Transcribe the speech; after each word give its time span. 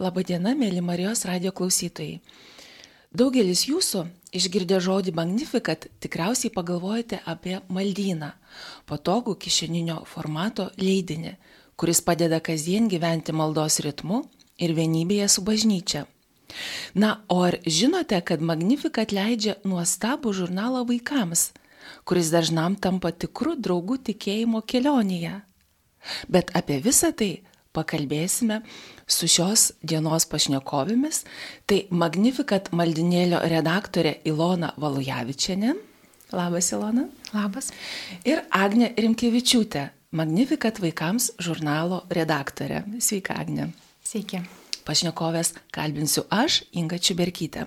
Labadiena, 0.00 0.54
mėly 0.56 0.80
Marijos 0.80 1.26
radio 1.28 1.50
klausytojai. 1.52 2.22
Daugelis 3.12 3.66
jūsų 3.68 4.06
išgirdę 4.32 4.78
žodį 4.80 5.12
Magnificat 5.12 5.82
tikriausiai 6.00 6.48
pagalvojate 6.54 7.18
apie 7.28 7.58
maldyną, 7.68 8.30
patogų 8.88 9.34
kišeninio 9.44 9.98
formato 10.08 10.70
leidinį, 10.80 11.34
kuris 11.76 12.00
padeda 12.06 12.38
kasdien 12.40 12.88
gyventi 12.88 13.34
maldos 13.36 13.76
ritmu 13.84 14.22
ir 14.56 14.72
vienybėje 14.78 15.28
su 15.34 15.44
bažnyčia. 15.44 16.06
Na, 16.96 17.12
o 17.28 17.42
ar 17.50 17.58
žinote, 17.66 18.22
kad 18.24 18.40
Magnificat 18.40 19.12
leidžia 19.12 19.58
nuostabų 19.68 20.32
žurnalą 20.32 20.86
vaikams, 20.88 21.50
kuris 22.08 22.32
dažnam 22.32 22.80
tampa 22.80 23.12
tikrų 23.12 23.58
draugų 23.60 24.00
tikėjimo 24.08 24.64
kelionėje? 24.64 25.42
Bet 26.32 26.56
apie 26.56 26.80
visą 26.80 27.12
tai 27.12 27.32
pakalbėsime 27.76 28.60
su 29.10 29.28
šios 29.30 29.70
dienos 29.82 30.26
pašnekovėmis. 30.30 31.22
Tai 31.70 31.80
Magnificat 31.90 32.70
maldinėlio 32.76 33.42
redaktorė 33.50 34.18
Ilona 34.28 34.72
Valujavičianė. 34.80 35.74
Labas, 36.34 36.70
Ilona. 36.74 37.08
Labas. 37.34 37.70
Ir 38.26 38.44
Agne 38.54 38.92
Rimkevičiūtė, 38.98 39.88
Magnificat 40.14 40.78
vaikams 40.82 41.32
žurnalo 41.42 42.04
redaktorė. 42.10 42.84
Sveika, 43.02 43.36
Agne. 43.38 43.70
Sveiki. 44.06 44.42
Pašnekovės 44.86 45.54
kalbinsiu 45.74 46.24
aš, 46.32 46.64
Inga 46.74 46.98
Čiuberkytė. 46.98 47.66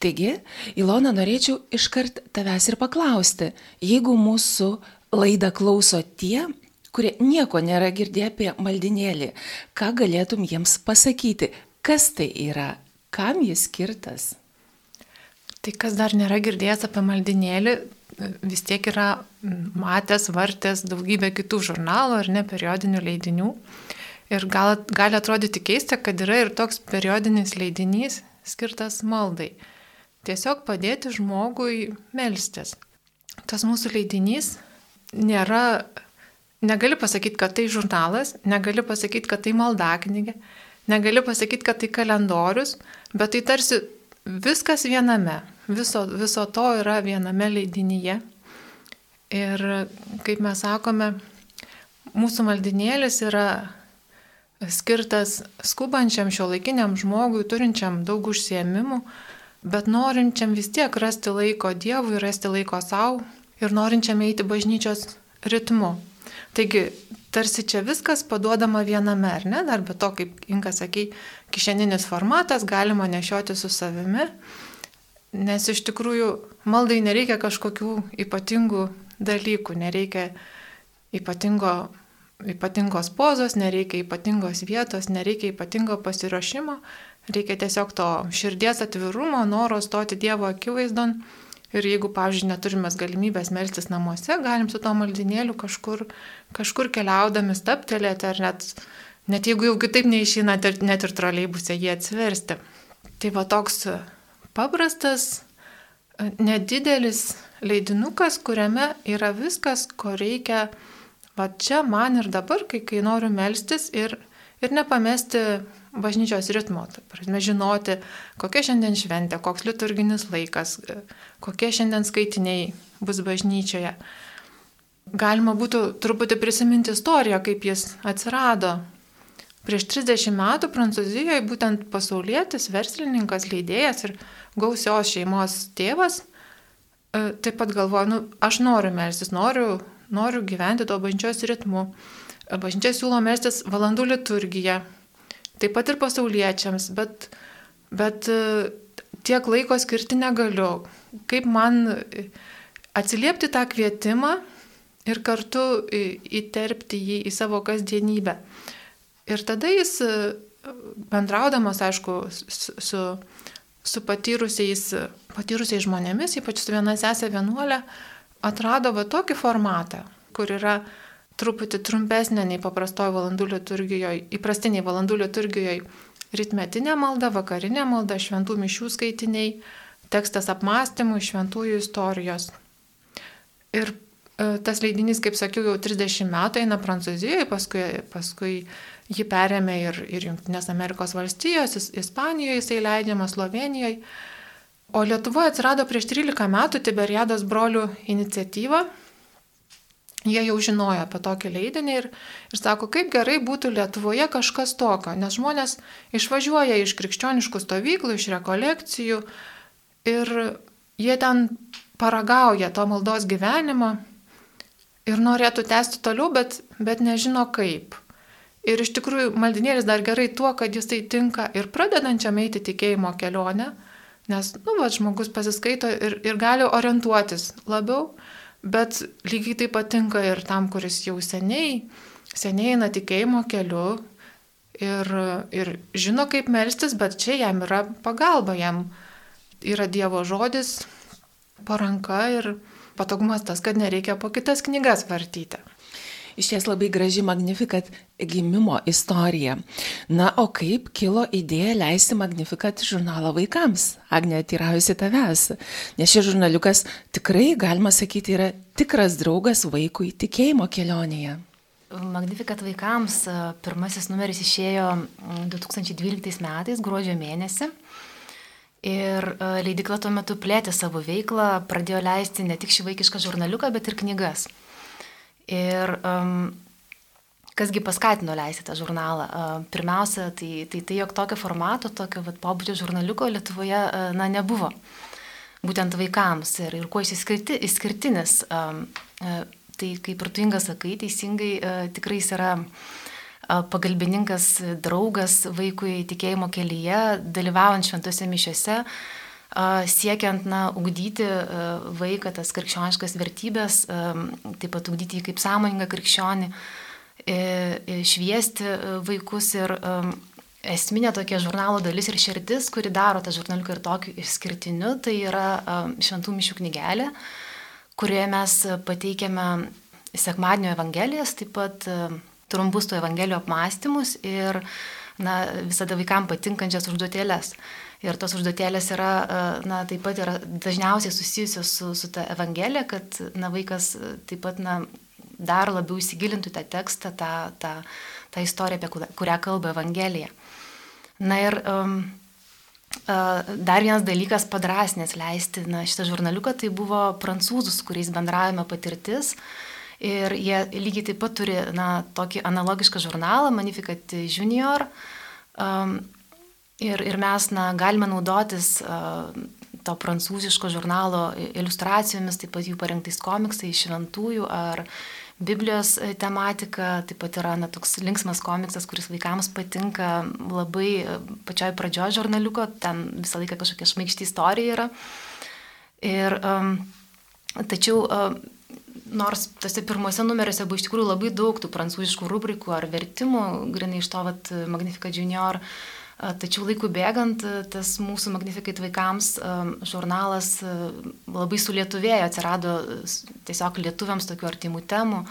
Taigi, 0.00 0.36
Ilona, 0.80 1.12
norėčiau 1.12 1.58
iškart 1.74 2.22
tavęs 2.36 2.70
ir 2.70 2.78
paklausti, 2.80 3.50
jeigu 3.84 4.14
mūsų 4.16 4.70
laidą 5.12 5.50
klauso 5.52 6.00
tie, 6.00 6.46
kurie 6.94 7.14
nieko 7.22 7.62
nėra 7.62 7.90
girdėję 7.94 8.28
apie 8.32 8.50
maldinėlį, 8.58 9.32
ką 9.78 9.92
galėtum 10.02 10.44
jiems 10.48 10.78
pasakyti, 10.86 11.50
kas 11.86 12.10
tai 12.16 12.30
yra, 12.48 12.74
kam 13.14 13.42
jis 13.46 13.66
skirtas? 13.68 14.34
Tai 15.60 15.72
kas 15.76 15.96
dar 15.98 16.14
nėra 16.16 16.40
girdėjęs 16.40 16.86
apie 16.88 17.02
maldinėlį, 17.04 17.74
vis 18.42 18.62
tiek 18.66 18.86
yra 18.90 19.22
matęs, 19.42 20.30
vartęs 20.34 20.84
daugybę 20.88 21.30
kitų 21.36 21.60
žurnalų 21.70 22.20
ar 22.20 22.30
ne 22.32 22.44
periodinių 22.48 23.02
leidinių. 23.04 23.50
Ir 24.30 24.46
gal, 24.46 24.76
gali 24.94 25.18
atrodyti 25.18 25.62
keista, 25.64 25.98
kad 25.98 26.20
yra 26.22 26.44
ir 26.44 26.52
toks 26.54 26.78
periodinis 26.90 27.56
leidinys 27.58 28.20
skirtas 28.46 29.00
maldai. 29.02 29.50
Tiesiog 30.26 30.62
padėti 30.68 31.10
žmogui 31.16 31.94
melstis. 32.16 32.76
Tas 33.48 33.64
mūsų 33.66 33.94
leidinys 33.96 34.54
nėra 35.16 35.86
Negali 36.60 36.96
pasakyti, 37.00 37.38
kad 37.40 37.54
tai 37.56 37.68
žurnalas, 37.72 38.34
negali 38.44 38.82
pasakyti, 38.84 39.28
kad 39.28 39.40
tai 39.46 39.54
maldaknygė, 39.56 40.34
negali 40.92 41.22
pasakyti, 41.24 41.64
kad 41.64 41.80
tai 41.80 41.88
kalendorius, 41.88 42.74
bet 43.16 43.32
tai 43.32 43.40
tarsi 43.48 43.80
viskas 44.24 44.84
viename, 44.84 45.40
viso, 45.68 46.04
viso 46.04 46.44
to 46.52 46.66
yra 46.82 46.98
viename 47.00 47.48
leidinyje. 47.54 48.18
Ir 49.30 49.64
kaip 50.26 50.42
mes 50.44 50.60
sakome, 50.60 51.14
mūsų 52.18 52.44
maldinėlis 52.50 53.20
yra 53.24 53.46
skirtas 54.68 55.38
skubančiam 55.64 56.28
šio 56.28 56.50
laikiniam 56.50 56.96
žmogui, 56.98 57.46
turinčiam 57.48 58.02
daug 58.04 58.28
užsiemimų, 58.28 59.00
bet 59.64 59.88
norinčiam 59.88 60.52
vis 60.58 60.68
tiek 60.74 60.92
rasti 61.00 61.32
laiko 61.32 61.72
Dievui, 61.72 62.20
rasti 62.20 62.52
laiko 62.52 62.82
savo 62.84 63.22
ir 63.64 63.72
norinčiam 63.72 64.20
eiti 64.20 64.44
bažnyčios 64.44 65.06
ritmu. 65.48 65.94
Taigi, 66.54 66.88
tarsi 67.30 67.62
čia 67.62 67.80
viskas 67.86 68.24
paduodama 68.26 68.82
viename, 68.82 69.30
ar 69.30 69.46
ne? 69.46 69.62
Dar 69.66 69.84
be 69.86 69.94
to, 69.94 70.10
kaip 70.18 70.40
Inka 70.50 70.72
sakė, 70.74 71.10
kišeninis 71.54 72.06
formatas 72.10 72.66
galima 72.66 73.06
nešioti 73.10 73.54
su 73.56 73.70
savimi, 73.70 74.26
nes 75.32 75.68
iš 75.70 75.84
tikrųjų 75.86 76.30
maldai 76.66 76.98
nereikia 77.06 77.38
kažkokių 77.38 77.94
ypatingų 78.26 78.88
dalykų, 79.22 79.76
nereikia 79.78 80.30
ypatingo, 81.14 81.74
ypatingos 82.50 83.12
pozos, 83.14 83.54
nereikia 83.54 84.02
ypatingos 84.02 84.64
vietos, 84.66 85.08
nereikia 85.12 85.52
ypatingo 85.54 86.00
pasiruošimo, 86.02 86.80
reikia 87.30 87.58
tiesiog 87.62 87.94
to 87.94 88.08
širdies 88.34 88.82
atvirumo, 88.82 89.44
noro 89.46 89.78
stoti 89.84 90.18
Dievo 90.18 90.50
akivaizdon 90.50 91.20
Ir 91.70 91.86
jeigu, 91.86 92.08
pavyzdžiui, 92.14 92.48
neturime 92.50 92.90
galimybės 93.02 93.52
melstis 93.54 93.90
namuose, 93.92 94.34
galim 94.42 94.66
su 94.72 94.80
to 94.82 94.90
maldinėliu 94.96 95.54
kažkur, 95.58 96.02
kažkur 96.56 96.90
keliaudami 96.90 97.54
staptelėti, 97.54 98.26
ar 98.26 98.40
net, 98.42 98.66
net 99.30 99.46
jeigu 99.46 99.68
jau 99.68 99.76
kitaip 99.78 100.08
neišina, 100.10 100.58
net 100.82 101.06
ir 101.06 101.14
troleibusė 101.14 101.78
jį 101.78 101.92
atsiversti. 101.94 102.58
Tai 103.22 103.30
va 103.36 103.46
toks 103.46 103.84
paprastas, 104.56 105.44
nedidelis 106.42 107.36
leidinukas, 107.62 108.40
kuriame 108.42 108.94
yra 109.08 109.30
viskas, 109.36 109.86
ko 109.86 110.16
reikia 110.18 110.68
va 111.38 111.48
čia 111.58 111.82
man 111.86 112.18
ir 112.20 112.30
dabar, 112.32 112.66
kai, 112.68 112.82
kai 112.84 113.02
noriu 113.04 113.30
melstis 113.32 113.88
ir, 113.96 114.16
ir 114.60 114.74
nepamesti 114.74 115.44
bažnyčios 115.92 116.50
ritmo. 116.54 116.86
Tai 116.92 117.02
prasme, 117.10 117.40
žinoti, 117.42 117.98
kokia 118.40 118.62
šiandien 118.70 118.96
šventė, 118.98 119.40
koks 119.42 119.66
liturginis 119.66 120.28
laikas, 120.30 120.78
kokie 121.42 121.72
šiandien 121.74 122.06
skaitiniai 122.06 122.70
bus 123.02 123.22
bažnyčioje. 123.26 123.94
Galima 125.10 125.56
būtų 125.58 125.82
truputį 126.02 126.38
prisiminti 126.38 126.94
istoriją, 126.94 127.40
kaip 127.42 127.64
jis 127.66 127.94
atsirado. 128.06 128.78
Prieš 129.66 129.88
30 129.90 130.32
metų 130.32 130.70
Prancūzijoje 130.72 131.42
būtent 131.44 131.88
pasaulietis, 131.92 132.70
verslininkas, 132.72 133.50
leidėjas 133.50 134.06
ir 134.06 134.14
gausios 134.56 135.10
šeimos 135.10 135.56
tėvas 135.76 136.22
e, 136.22 137.34
taip 137.42 137.58
pat 137.60 137.74
galvoja, 137.76 138.06
nu, 138.08 138.22
aš 138.40 138.62
noriu 138.64 138.94
melstis, 138.94 139.34
noriu, 139.36 139.80
noriu 140.08 140.40
gyventi 140.46 140.86
to 140.88 140.96
bažnyčios 141.02 141.44
ritmu. 141.50 141.90
Bažnyčia 142.50 142.94
siūlo 142.96 143.20
melstis 143.22 143.60
valandų 143.68 144.08
liturgiją, 144.14 144.80
taip 145.60 145.74
pat 145.76 145.92
ir 145.92 145.98
pasauliečiams, 146.00 146.90
bet, 146.96 147.28
bet 147.92 148.28
e, 148.32 148.70
tiek 149.26 149.46
laiko 149.50 149.78
skirti 149.80 150.18
negaliu. 150.18 150.86
Kaip 151.30 151.48
man 151.50 151.82
atsiliepti 152.96 153.50
tą 153.52 153.64
kvietimą 153.70 154.36
ir 155.10 155.22
kartu 155.26 155.64
įterpti 155.90 157.00
jį 157.00 157.18
į 157.28 157.32
savo 157.34 157.62
kasdienybę. 157.66 158.36
Ir 159.30 159.44
tada 159.46 159.70
jis, 159.70 159.96
e, 160.04 160.32
bendraudamas, 161.12 161.80
aišku, 161.86 162.16
su, 162.30 163.02
su 163.82 164.02
patyrusiais, 164.06 164.84
patyrusiais 165.34 165.84
žmonėmis, 165.86 166.36
ypač 166.40 166.60
su 166.60 166.74
viena 166.74 166.96
sesė 167.00 167.30
vienuolė, 167.32 167.80
atrado 168.44 168.92
va 168.96 169.06
tokį 169.08 169.36
formatą, 169.38 170.04
kur 170.36 170.50
yra 170.52 170.80
truputį 171.40 171.80
trumpesnė 171.86 172.44
nei 172.48 172.60
paprastoji 172.62 173.14
valandų 173.14 173.50
liturgijoje, 173.54 174.24
įprastiniai 174.36 174.84
valandų 174.86 175.20
liturgijoje 175.22 175.80
ritmetinė 176.36 176.96
malda, 176.98 177.30
vakarinė 177.34 177.86
malda, 177.88 178.18
šventų 178.20 178.56
mišių 178.60 178.90
skaitiniai, 178.96 179.54
tekstas 180.10 180.50
apmąstymų, 180.52 181.18
šventųjų 181.26 181.80
istorijos. 181.80 182.50
Ir 183.74 183.92
e, 183.92 184.58
tas 184.66 184.82
leidinys, 184.82 185.22
kaip 185.22 185.38
sakiau, 185.38 185.64
jau 185.68 185.76
30 185.78 186.30
metų 186.30 186.64
eina 186.64 186.78
Prancūzijoje, 186.82 187.46
paskui, 187.50 187.84
paskui 188.12 188.54
jį 189.10 189.26
perėmė 189.30 189.76
ir, 189.88 190.02
ir 190.10 190.28
Junktinės 190.30 190.70
Amerikos 190.72 191.14
valstijos, 191.18 191.90
Ispanijoje 191.98 192.60
jisai 192.60 192.80
leidžiamas, 192.82 193.36
Slovenijoje. 193.36 194.00
O 194.90 195.04
Lietuvoje 195.06 195.52
atsirado 195.52 195.84
prieš 195.86 196.08
13 196.10 196.50
metų 196.50 196.80
Tiberiados 196.82 197.44
brolių 197.46 197.86
iniciatyva, 198.10 198.88
jie 200.24 200.42
jau 200.44 200.56
žinojo 200.60 201.04
apie 201.04 201.20
tokį 201.24 201.52
leidinį 201.54 201.94
ir, 201.96 202.08
ir 202.52 202.60
sako, 202.60 202.90
kaip 202.92 203.12
gerai 203.12 203.38
būtų 203.44 203.72
Lietuvoje 203.72 204.26
kažkas 204.32 204.74
tokio, 204.80 205.14
nes 205.16 205.36
žmonės 205.38 205.78
išvažiuoja 206.16 206.80
iš 206.82 206.94
krikščioniškų 206.98 207.62
stovyklų, 207.62 208.16
iš 208.16 208.28
rekolekcijų 208.34 209.22
ir 210.10 210.32
jie 211.00 211.16
ten 211.20 211.48
paragauja 212.00 212.70
to 212.72 212.86
maldos 212.88 213.26
gyvenimą 213.28 213.94
ir 215.08 215.20
norėtų 215.24 215.64
tęsti 215.68 216.02
toliau, 216.04 216.30
bet, 216.32 216.60
bet 216.78 217.00
nežino 217.04 217.46
kaip. 217.54 217.96
Ir 218.68 218.82
iš 218.84 218.92
tikrųjų 218.98 219.32
maldinėlis 219.40 219.86
dar 219.88 220.04
gerai 220.04 220.28
tuo, 220.36 220.52
kad 220.56 220.74
jisai 220.76 221.00
tinka 221.08 221.48
ir 221.56 221.70
pradedančiam 221.72 222.36
eiti 222.42 222.60
tikėjimo 222.60 223.14
kelionę, 223.20 223.70
nes, 224.28 224.52
nu, 224.66 224.76
va, 224.76 224.90
žmogus 224.92 225.32
pasiskaito 225.32 225.88
ir, 225.88 226.18
ir 226.28 226.36
gali 226.40 226.68
orientuotis 226.68 227.54
labiau 227.64 228.10
bet 228.62 229.02
lygiai 229.24 229.56
tai 229.62 229.68
patinka 229.72 230.22
ir 230.24 230.42
tam, 230.46 230.68
kuris 230.72 231.00
jau 231.06 231.16
seniai, 231.24 231.84
seniai 232.34 232.74
eina 232.74 232.90
tikėjimo 232.92 233.44
keliu 233.50 234.00
ir, 234.80 235.12
ir 235.52 235.72
žino, 235.94 236.26
kaip 236.30 236.48
melstis, 236.52 236.96
bet 236.98 237.18
čia 237.20 237.38
jam 237.40 237.62
yra 237.66 237.84
pagalba, 238.04 238.56
jam 238.58 238.88
yra 239.60 239.88
Dievo 239.88 240.24
žodis, 240.24 240.80
paranka 241.68 242.22
ir 242.32 242.54
patogumas 242.96 243.44
tas, 243.44 243.60
kad 243.64 243.80
nereikia 243.80 244.16
po 244.20 244.32
kitas 244.32 244.64
knygas 244.64 245.06
vartyti. 245.08 245.60
Iš 246.40 246.48
ties 246.48 246.64
labai 246.64 246.88
graži 246.88 247.20
Magnifikat 247.22 247.90
gimimo 248.18 248.78
istorija. 248.88 249.58
Na, 250.08 250.30
o 250.40 250.46
kaip 250.48 250.88
kilo 250.96 251.26
idėja 251.36 251.74
leisti 251.76 252.16
Magnifikat 252.16 252.80
žurnalą 252.86 253.34
vaikams? 253.36 253.98
Agne, 254.08 254.40
tyrausi 254.40 254.96
tavęs. 254.96 255.50
Nes 256.00 256.08
šis 256.08 256.30
žurnaliukas 256.30 256.86
tikrai, 257.12 257.50
galima 257.60 257.92
sakyti, 257.92 258.38
yra 258.38 258.46
tikras 258.80 259.18
draugas 259.20 259.66
vaikui 259.68 260.14
tikėjimo 260.16 260.64
kelionėje. 260.72 261.36
Magnifikat 261.90 262.62
vaikams 262.64 263.24
pirmasis 263.66 264.08
numeris 264.08 264.40
išėjo 264.40 264.86
2012 265.52 266.40
metais, 266.40 266.80
gruodžio 266.80 267.18
mėnesį. 267.20 267.68
Ir 268.86 269.26
leidikla 269.66 270.00
tuo 270.00 270.08
metu 270.14 270.38
plėtė 270.40 270.72
savo 270.72 271.04
veiklą, 271.04 271.66
pradėjo 271.68 272.00
leisti 272.00 272.48
ne 272.48 272.56
tik 272.56 272.72
šį 272.72 272.86
vaikišką 272.92 273.20
žurnaliuką, 273.26 273.68
bet 273.74 273.92
ir 273.92 274.00
knygas. 274.00 274.48
Ir 275.50 275.96
um, 276.06 276.50
kasgi 277.58 277.82
paskatino 277.82 278.36
leisti 278.38 278.64
tą 278.66 278.76
žurnalą? 278.78 279.26
Uh, 279.26 279.54
pirmiausia, 279.74 280.30
tai, 280.36 280.64
tai 280.70 280.82
tai, 280.86 280.98
jog 281.02 281.14
tokio 281.16 281.38
formato, 281.38 281.90
tokio 281.90 282.22
vat, 282.26 282.38
pobūdžio 282.42 282.78
žurnaliuko 282.84 283.28
Lietuvoje 283.30 283.80
uh, 283.88 284.10
na, 284.16 284.30
nebuvo. 284.30 284.70
Būtent 285.66 285.96
vaikams. 285.98 286.54
Ir, 286.64 286.78
ir 286.78 286.86
kuo 286.92 287.02
jis 287.02 287.16
išskirti, 287.18 287.58
išskirtinis. 287.66 288.44
Um, 288.48 288.84
uh, 289.26 289.42
tai 289.80 289.94
kaip 290.04 290.22
ir 290.22 290.30
tu 290.30 290.44
inga 290.44 290.60
sakai, 290.60 290.94
teisingai 291.00 291.54
tikrai 291.96 292.18
jis 292.20 292.34
yra 292.36 292.50
pagalbininkas, 293.72 294.46
draugas 294.84 295.46
vaikui 295.56 296.04
tikėjimo 296.06 296.50
kelyje, 296.52 297.00
dalyvaujant 297.34 297.88
šventose 297.88 298.28
mišiuose, 298.30 298.76
siekiant 299.90 300.44
na, 300.46 300.68
ugdyti 300.78 301.26
vaiką 301.98 302.30
tas 302.36 302.52
krikščioniškas 302.54 303.16
vertybės, 303.18 303.82
taip 303.88 304.70
pat 304.76 304.90
ugdyti 304.92 305.18
jį 305.18 305.26
kaip 305.30 305.42
sąmoningą 305.42 305.88
krikščionį, 305.90 306.50
šviesti 308.06 308.76
vaikus 309.06 309.50
ir 309.58 309.74
esminė 310.60 311.10
tokia 311.16 311.40
žurnalo 311.42 311.80
dalis 311.82 312.08
ir 312.12 312.18
širdis, 312.20 312.70
kuri 312.72 312.92
daro 312.94 313.22
tą 313.24 313.32
žurnaliuką 313.34 313.74
ir 313.74 313.82
tokiu 313.84 314.14
išskirtiniu, 314.22 314.94
tai 315.02 315.16
yra 315.24 315.60
šventų 315.98 316.36
mišių 316.36 316.58
knygelė, 316.60 317.10
kurioje 317.98 318.26
mes 318.30 318.56
pateikiame 318.86 319.46
sekmadienio 320.14 320.74
evangelijas, 320.76 321.34
taip 321.38 321.54
pat 321.56 321.86
trumpus 322.50 322.88
tų 322.90 322.98
evangelijų 323.00 323.38
apmąstymus 323.40 324.16
ir 324.26 324.60
na, 325.20 325.44
visada 325.68 325.98
vaikams 325.98 326.30
patinkančias 326.30 326.88
užduotėlės. 326.90 327.54
Ir 328.00 328.16
tos 328.16 328.32
užduotėlės 328.32 328.86
yra, 328.94 329.10
na, 329.68 329.82
taip 329.84 330.00
pat 330.06 330.20
yra 330.22 330.38
dažniausiai 330.40 331.12
susijusios 331.12 331.68
su, 331.76 331.90
su 331.92 332.08
ta 332.14 332.24
evangelija, 332.32 332.86
kad 332.88 333.18
na, 333.36 333.50
vaikas 333.52 333.92
taip 334.30 334.40
pat 334.46 334.60
na, 334.62 334.78
dar 335.36 335.68
labiau 335.72 335.98
įsigilintų 336.00 336.52
tą 336.54 336.62
tekstą, 336.76 337.12
tą, 337.16 337.32
tą, 337.60 337.74
tą 338.32 338.44
istoriją, 338.44 338.80
apie 338.80 339.12
kurią 339.18 339.36
kalba 339.44 339.74
evangelija. 339.74 340.30
Na 341.20 341.36
ir 341.44 341.58
um, 341.68 341.98
dar 343.06 343.84
vienas 343.84 344.04
dalykas 344.06 344.46
padrasnės 344.48 345.12
leisti 345.20 345.66
na, 345.68 345.84
šitą 345.84 346.06
žurnaliuką, 346.08 346.54
tai 346.60 346.70
buvo 346.72 347.02
prancūzų, 347.20 347.74
su 347.74 347.84
kuriais 347.88 348.12
bendravime 348.14 348.64
patirtis. 348.68 349.34
Ir 350.00 350.32
jie 350.32 350.62
lygiai 350.72 351.10
taip 351.10 351.20
pat 351.20 351.36
turi 351.36 351.58
na, 351.76 352.06
tokį 352.16 352.40
analogišką 352.48 353.02
žurnalą, 353.04 353.52
Magnificat 353.52 354.16
Junior. 354.24 354.86
Um, 355.60 355.98
ir, 356.80 357.02
ir 357.06 357.16
mes 357.20 357.50
na, 357.54 357.70
galime 357.78 358.08
naudotis 358.10 358.78
uh, 358.82 359.30
to 359.84 359.94
prancūziško 359.96 360.70
žurnalo 360.72 361.30
iliustracijomis, 361.38 362.38
taip 362.40 362.52
pat 362.54 362.68
jų 362.68 362.76
parengtais 362.80 363.20
komiksais, 363.22 363.86
šventųjų 363.86 364.48
ar 364.50 364.84
Biblijos 365.40 365.94
e, 365.96 366.12
tematika, 366.20 366.98
taip 367.08 367.22
pat 367.22 367.38
yra 367.40 367.54
na, 367.56 367.68
toks 367.72 367.96
linksmas 368.04 368.42
komiksas, 368.44 368.84
kuris 368.88 369.08
vaikams 369.08 369.48
patinka 369.56 370.26
labai 370.52 370.90
e, 371.00 371.16
pačioj 371.48 371.72
pradžioje 371.78 372.18
žurnaliuko, 372.18 372.66
ten 372.82 373.06
visą 373.22 373.40
laiką 373.40 373.56
kažkokia 373.62 373.88
šmaikšti 373.88 374.26
istorija 374.28 374.76
yra. 374.76 374.88
Ir, 376.04 376.36
um, 376.44 376.74
tačiau 377.68 378.02
um, 378.04 378.36
nors 379.16 379.46
tose 379.60 379.82
pirmose 379.84 380.24
numeriuose 380.24 380.64
buvo 380.68 380.80
iš 380.80 380.86
tikrųjų 380.86 381.08
labai 381.08 381.32
daug 381.36 381.56
tų 381.60 381.68
prancūziškų 381.72 382.28
rubrikų 382.28 382.76
ar 382.76 382.86
vertimų, 382.92 383.42
grinai 383.74 384.00
iš 384.00 384.08
to 384.12 384.22
vat, 384.24 384.52
Magnificat 384.68 385.16
Junior, 385.16 385.60
tačiau 386.20 386.66
laikų 386.68 386.90
bėgant 386.92 387.44
tas 387.72 387.94
mūsų 388.02 388.34
Magnificat 388.34 388.82
vaikams 388.82 389.32
žurnalas 389.88 390.58
labai 391.30 391.58
sulietuvėjo, 391.60 392.26
atsirado 392.26 392.76
tiesiog 393.48 393.80
lietuviams 393.80 394.28
tokių 394.28 394.50
artimų 394.50 394.84
temų. 394.90 395.24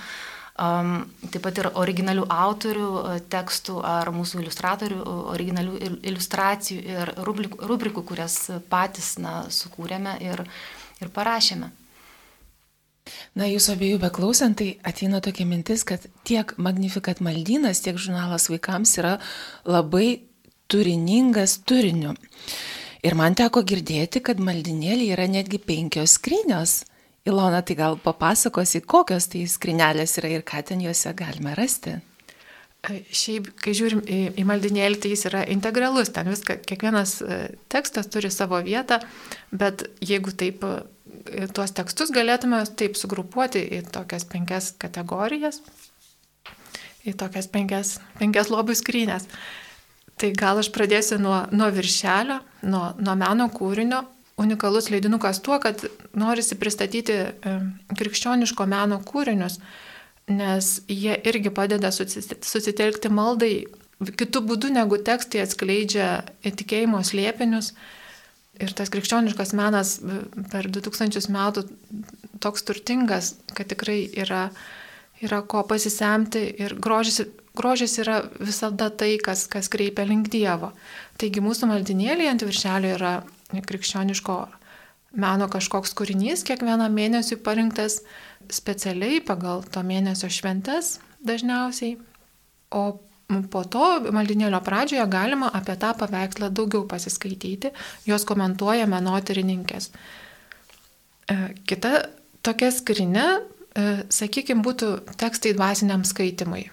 Taip 0.59 1.43
pat 1.45 1.59
ir 1.61 1.69
originalių 1.79 2.25
autorių 2.35 2.89
tekstų 3.31 3.77
ar 3.85 4.09
mūsų 4.11 4.41
iliustratorių 4.41 4.97
originalių 5.31 5.77
iliustracijų 6.09 6.81
ir 6.83 7.13
rubrikų 7.23 8.03
kurias 8.09 8.41
patys 8.71 9.13
na, 9.23 9.45
sukūrėme 9.53 10.17
ir, 10.25 10.43
ir 10.99 11.13
parašėme. 11.15 11.69
Na, 13.39 13.47
jūsų 13.49 13.73
abiejų 13.73 13.99
beklausant, 14.03 14.59
tai 14.59 14.73
ateina 14.85 15.21
tokia 15.23 15.47
mintis, 15.49 15.85
kad 15.87 16.03
tiek 16.27 16.51
Magnificat 16.61 17.21
maldynas, 17.25 17.81
tiek 17.81 17.97
žurnalas 17.97 18.49
vaikams 18.51 18.97
yra 19.01 19.15
labai 19.65 20.28
turiningas 20.69 21.59
turiniu. 21.67 22.13
Ir 23.05 23.15
man 23.15 23.35
teko 23.39 23.63
girdėti, 23.63 24.21
kad 24.23 24.41
maldinėlė 24.43 25.13
yra 25.15 25.27
netgi 25.31 25.61
penkios 25.63 26.17
skrynios. 26.19 26.83
Ilona, 27.27 27.61
tai 27.63 27.75
gal 27.79 27.97
papasakosi, 28.01 28.81
kokios 28.81 29.27
tai 29.31 29.45
skrinelės 29.47 30.17
yra 30.19 30.31
ir 30.33 30.45
ką 30.47 30.63
ten 30.67 30.83
juose 30.83 31.11
galime 31.15 31.55
rasti. 31.57 31.97
Šiaip, 32.87 33.49
kai 33.59 33.73
žiūrim 33.75 34.05
į, 34.07 34.19
į 34.39 34.45
maldinėlį, 34.47 35.01
tai 35.03 35.11
jis 35.11 35.25
yra 35.27 35.41
integralus, 35.51 36.13
ten 36.15 36.29
viską, 36.31 36.61
kiekvienas 36.63 37.17
e, 37.19 37.39
tekstas 37.71 38.07
turi 38.07 38.31
savo 38.31 38.61
vietą, 38.63 39.01
bet 39.51 39.83
jeigu 39.99 40.31
taip 40.31 40.63
tuos 41.55 41.73
tekstus 41.75 42.13
galėtume 42.15 42.61
taip 42.79 42.97
sugrupuoti 42.99 43.61
į 43.77 43.81
tokias 43.93 44.25
penkias 44.29 44.71
kategorijas, 44.79 45.61
į 47.07 47.15
tokias 47.19 47.49
penkias, 47.51 47.97
penkias 48.19 48.51
lobių 48.53 48.77
skrynės. 48.77 49.27
Tai 50.19 50.29
gal 50.35 50.59
aš 50.59 50.71
pradėsiu 50.75 51.19
nuo, 51.21 51.41
nuo 51.55 51.69
viršelio, 51.71 52.39
nuo, 52.67 52.85
nuo 52.99 53.15
meno 53.19 53.49
kūrinio. 53.53 54.03
Unikalus 54.39 54.87
leidinukas 54.91 55.41
tuo, 55.43 55.57
kad 55.59 55.81
norisi 56.15 56.55
pristatyti 56.59 57.15
e, 57.15 57.55
krikščioniško 57.99 58.67
meno 58.71 59.01
kūrinius, 59.03 59.57
nes 60.31 60.69
jie 60.87 61.17
irgi 61.27 61.51
padeda 61.51 61.91
susitelkti 61.91 63.11
maldai 63.11 63.53
kitų 63.99 64.45
būdų 64.47 64.71
negu 64.77 64.99
tekstai 65.03 65.41
atskleidžia 65.43 66.11
tikėjimo 66.47 67.01
slėpinius 67.03 67.73
Ir 68.59 68.73
tas 68.75 68.91
krikščioniškas 68.91 69.53
menas 69.55 69.93
per 70.51 70.67
2000 70.67 71.31
metų 71.31 71.63
toks 72.43 72.65
turtingas, 72.67 73.33
kad 73.55 73.69
tikrai 73.71 74.01
yra, 74.19 74.49
yra 75.23 75.39
ko 75.47 75.63
pasisemti 75.67 76.41
ir 76.59 76.75
grožis, 76.75 77.21
grožis 77.59 77.97
yra 78.01 78.21
visada 78.39 78.89
tai, 78.89 79.17
kas, 79.23 79.45
kas 79.51 79.69
kreipia 79.71 80.07
link 80.07 80.31
Dievo. 80.33 80.71
Taigi 81.19 81.43
mūsų 81.43 81.69
maldinėlė 81.73 82.29
ant 82.31 82.45
viršelio 82.47 82.95
yra 82.95 83.13
krikščioniško 83.51 84.37
meno 85.19 85.49
kažkoks 85.51 85.93
kūrinys, 85.97 86.45
kiekvieną 86.47 86.87
mėnesį 86.93 87.39
parinktas 87.43 87.99
specialiai 88.53 89.19
pagal 89.25 89.65
to 89.67 89.83
mėnesio 89.85 90.29
šventes 90.31 90.97
dažniausiai. 91.25 91.97
O 92.69 92.83
Po 93.29 93.61
to 93.61 94.09
maldinėlio 94.09 94.57
pradžioje 94.65 95.03
galima 95.05 95.51
apie 95.53 95.75
tą 95.77 95.91
paveikslą 95.93 96.47
daugiau 96.49 96.87
pasiskaityti, 96.89 97.69
juos 98.09 98.23
komentuoja 98.25 98.87
menotyrininkės. 98.89 99.91
E, 101.29 101.35
kita 101.69 101.91
tokia 102.41 102.71
skrinė, 102.73 103.27
e, 103.37 103.83
sakykime, 104.09 104.65
būtų 104.65 104.89
tekstai 105.21 105.53
dvasiniam 105.53 106.01
skaitimui. 106.09 106.71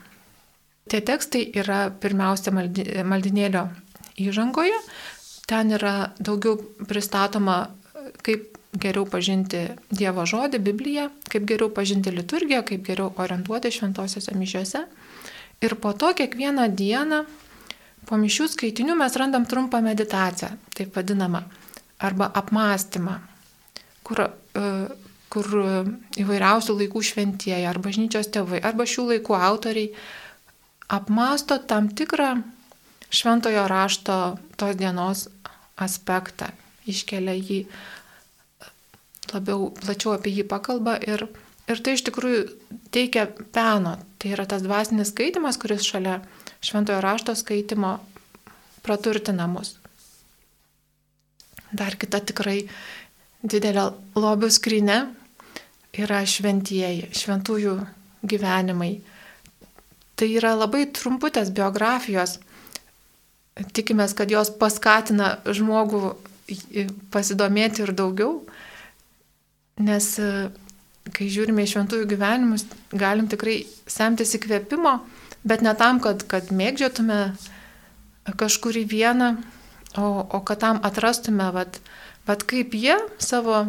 Tie 0.86 1.00
tekstai 1.02 1.48
yra 1.58 1.88
pirmiausia 1.90 2.52
maldinėlio 2.54 3.64
įžangoje, 4.22 4.76
ten 5.50 5.72
yra 5.74 6.12
daugiau 6.18 6.60
pristatoma, 6.86 7.64
kaip 8.22 8.56
geriau 8.76 9.06
pažinti 9.08 9.64
Dievo 9.90 10.26
žodį, 10.28 10.60
Bibliją, 10.62 11.08
kaip 11.32 11.46
geriau 11.48 11.72
pažinti 11.74 12.12
liturgiją, 12.14 12.62
kaip 12.66 12.84
geriau 12.86 13.10
orientuoti 13.22 13.72
šventosiuose 13.72 14.36
mišiuose. 14.36 14.84
Ir 15.64 15.74
po 15.80 15.94
to 15.96 16.12
kiekvieną 16.14 16.68
dieną 16.76 17.24
po 18.06 18.18
mišių 18.20 18.46
skaitinių 18.52 18.94
mes 19.00 19.16
randam 19.18 19.46
trumpą 19.48 19.80
meditaciją, 19.82 20.52
taip 20.76 20.94
vadinamą, 20.94 21.42
arba 21.98 22.28
apmąstymą, 22.38 23.16
kur, 24.06 24.20
e, 24.22 24.68
kur 25.32 25.48
įvairiausių 26.20 26.76
laikų 26.82 27.02
šventieji, 27.10 27.66
ar 27.66 27.80
bažnyčios 27.82 28.30
tėvai, 28.30 28.62
arba 28.62 28.86
šių 28.86 29.08
laikų 29.10 29.34
autoriai 29.34 29.90
apmąsto 30.88 31.58
tam 31.58 31.88
tikrą 31.88 32.42
šventojo 33.10 33.66
rašto 33.68 34.36
tos 34.56 34.76
dienos 34.76 35.28
aspektą, 35.76 36.50
iškelia 36.86 37.34
jį 37.36 37.60
labiau 39.32 39.70
plačiau 39.74 40.14
apie 40.16 40.32
jį 40.36 40.46
pakalba 40.48 40.96
ir 41.02 41.26
Ir 41.66 41.80
tai 41.82 41.96
iš 41.96 42.04
tikrųjų 42.06 42.42
teikia 42.94 43.26
peno. 43.54 43.96
Tai 44.22 44.30
yra 44.36 44.46
tas 44.46 44.62
dvasinis 44.62 45.10
skaitimas, 45.10 45.58
kuris 45.58 45.86
šalia 45.86 46.20
šventojo 46.62 47.00
rašto 47.02 47.34
skaitimo 47.34 47.96
praturtina 48.86 49.48
mus. 49.50 49.74
Dar 51.74 51.98
kita 51.98 52.22
tikrai 52.22 52.60
didelė 53.42 53.88
lobių 54.14 54.50
skrinė 54.54 55.00
yra 55.98 56.22
šventieji, 56.22 57.10
šventųjų 57.10 57.74
gyvenimai. 58.22 59.00
Tai 60.16 60.28
yra 60.32 60.54
labai 60.56 60.86
trumputės 60.96 61.50
biografijos. 61.52 62.38
Tikimės, 63.76 64.12
kad 64.16 64.32
jos 64.32 64.50
paskatina 64.60 65.38
žmogų 65.44 66.14
pasidomėti 67.12 67.82
ir 67.84 67.92
daugiau, 67.96 68.40
nes 69.82 70.08
kai 71.14 71.28
žiūrime 71.30 71.64
į 71.64 71.70
šventųjų 71.70 72.08
gyvenimus, 72.10 72.66
galim 72.90 73.28
tikrai 73.30 73.60
semtis 73.90 74.34
įkvėpimo, 74.38 74.98
bet 75.46 75.62
ne 75.62 75.74
tam, 75.78 76.00
kad, 76.02 76.24
kad 76.28 76.50
mėgdžiotume 76.54 77.20
kažkurį 78.40 78.84
vieną, 78.90 79.30
o, 79.96 80.06
o 80.26 80.40
kad 80.46 80.62
tam 80.64 80.80
atrastume, 80.86 81.48
vat, 81.54 81.78
vat 82.26 82.42
kaip 82.48 82.74
jie 82.74 82.96
savo, 83.22 83.66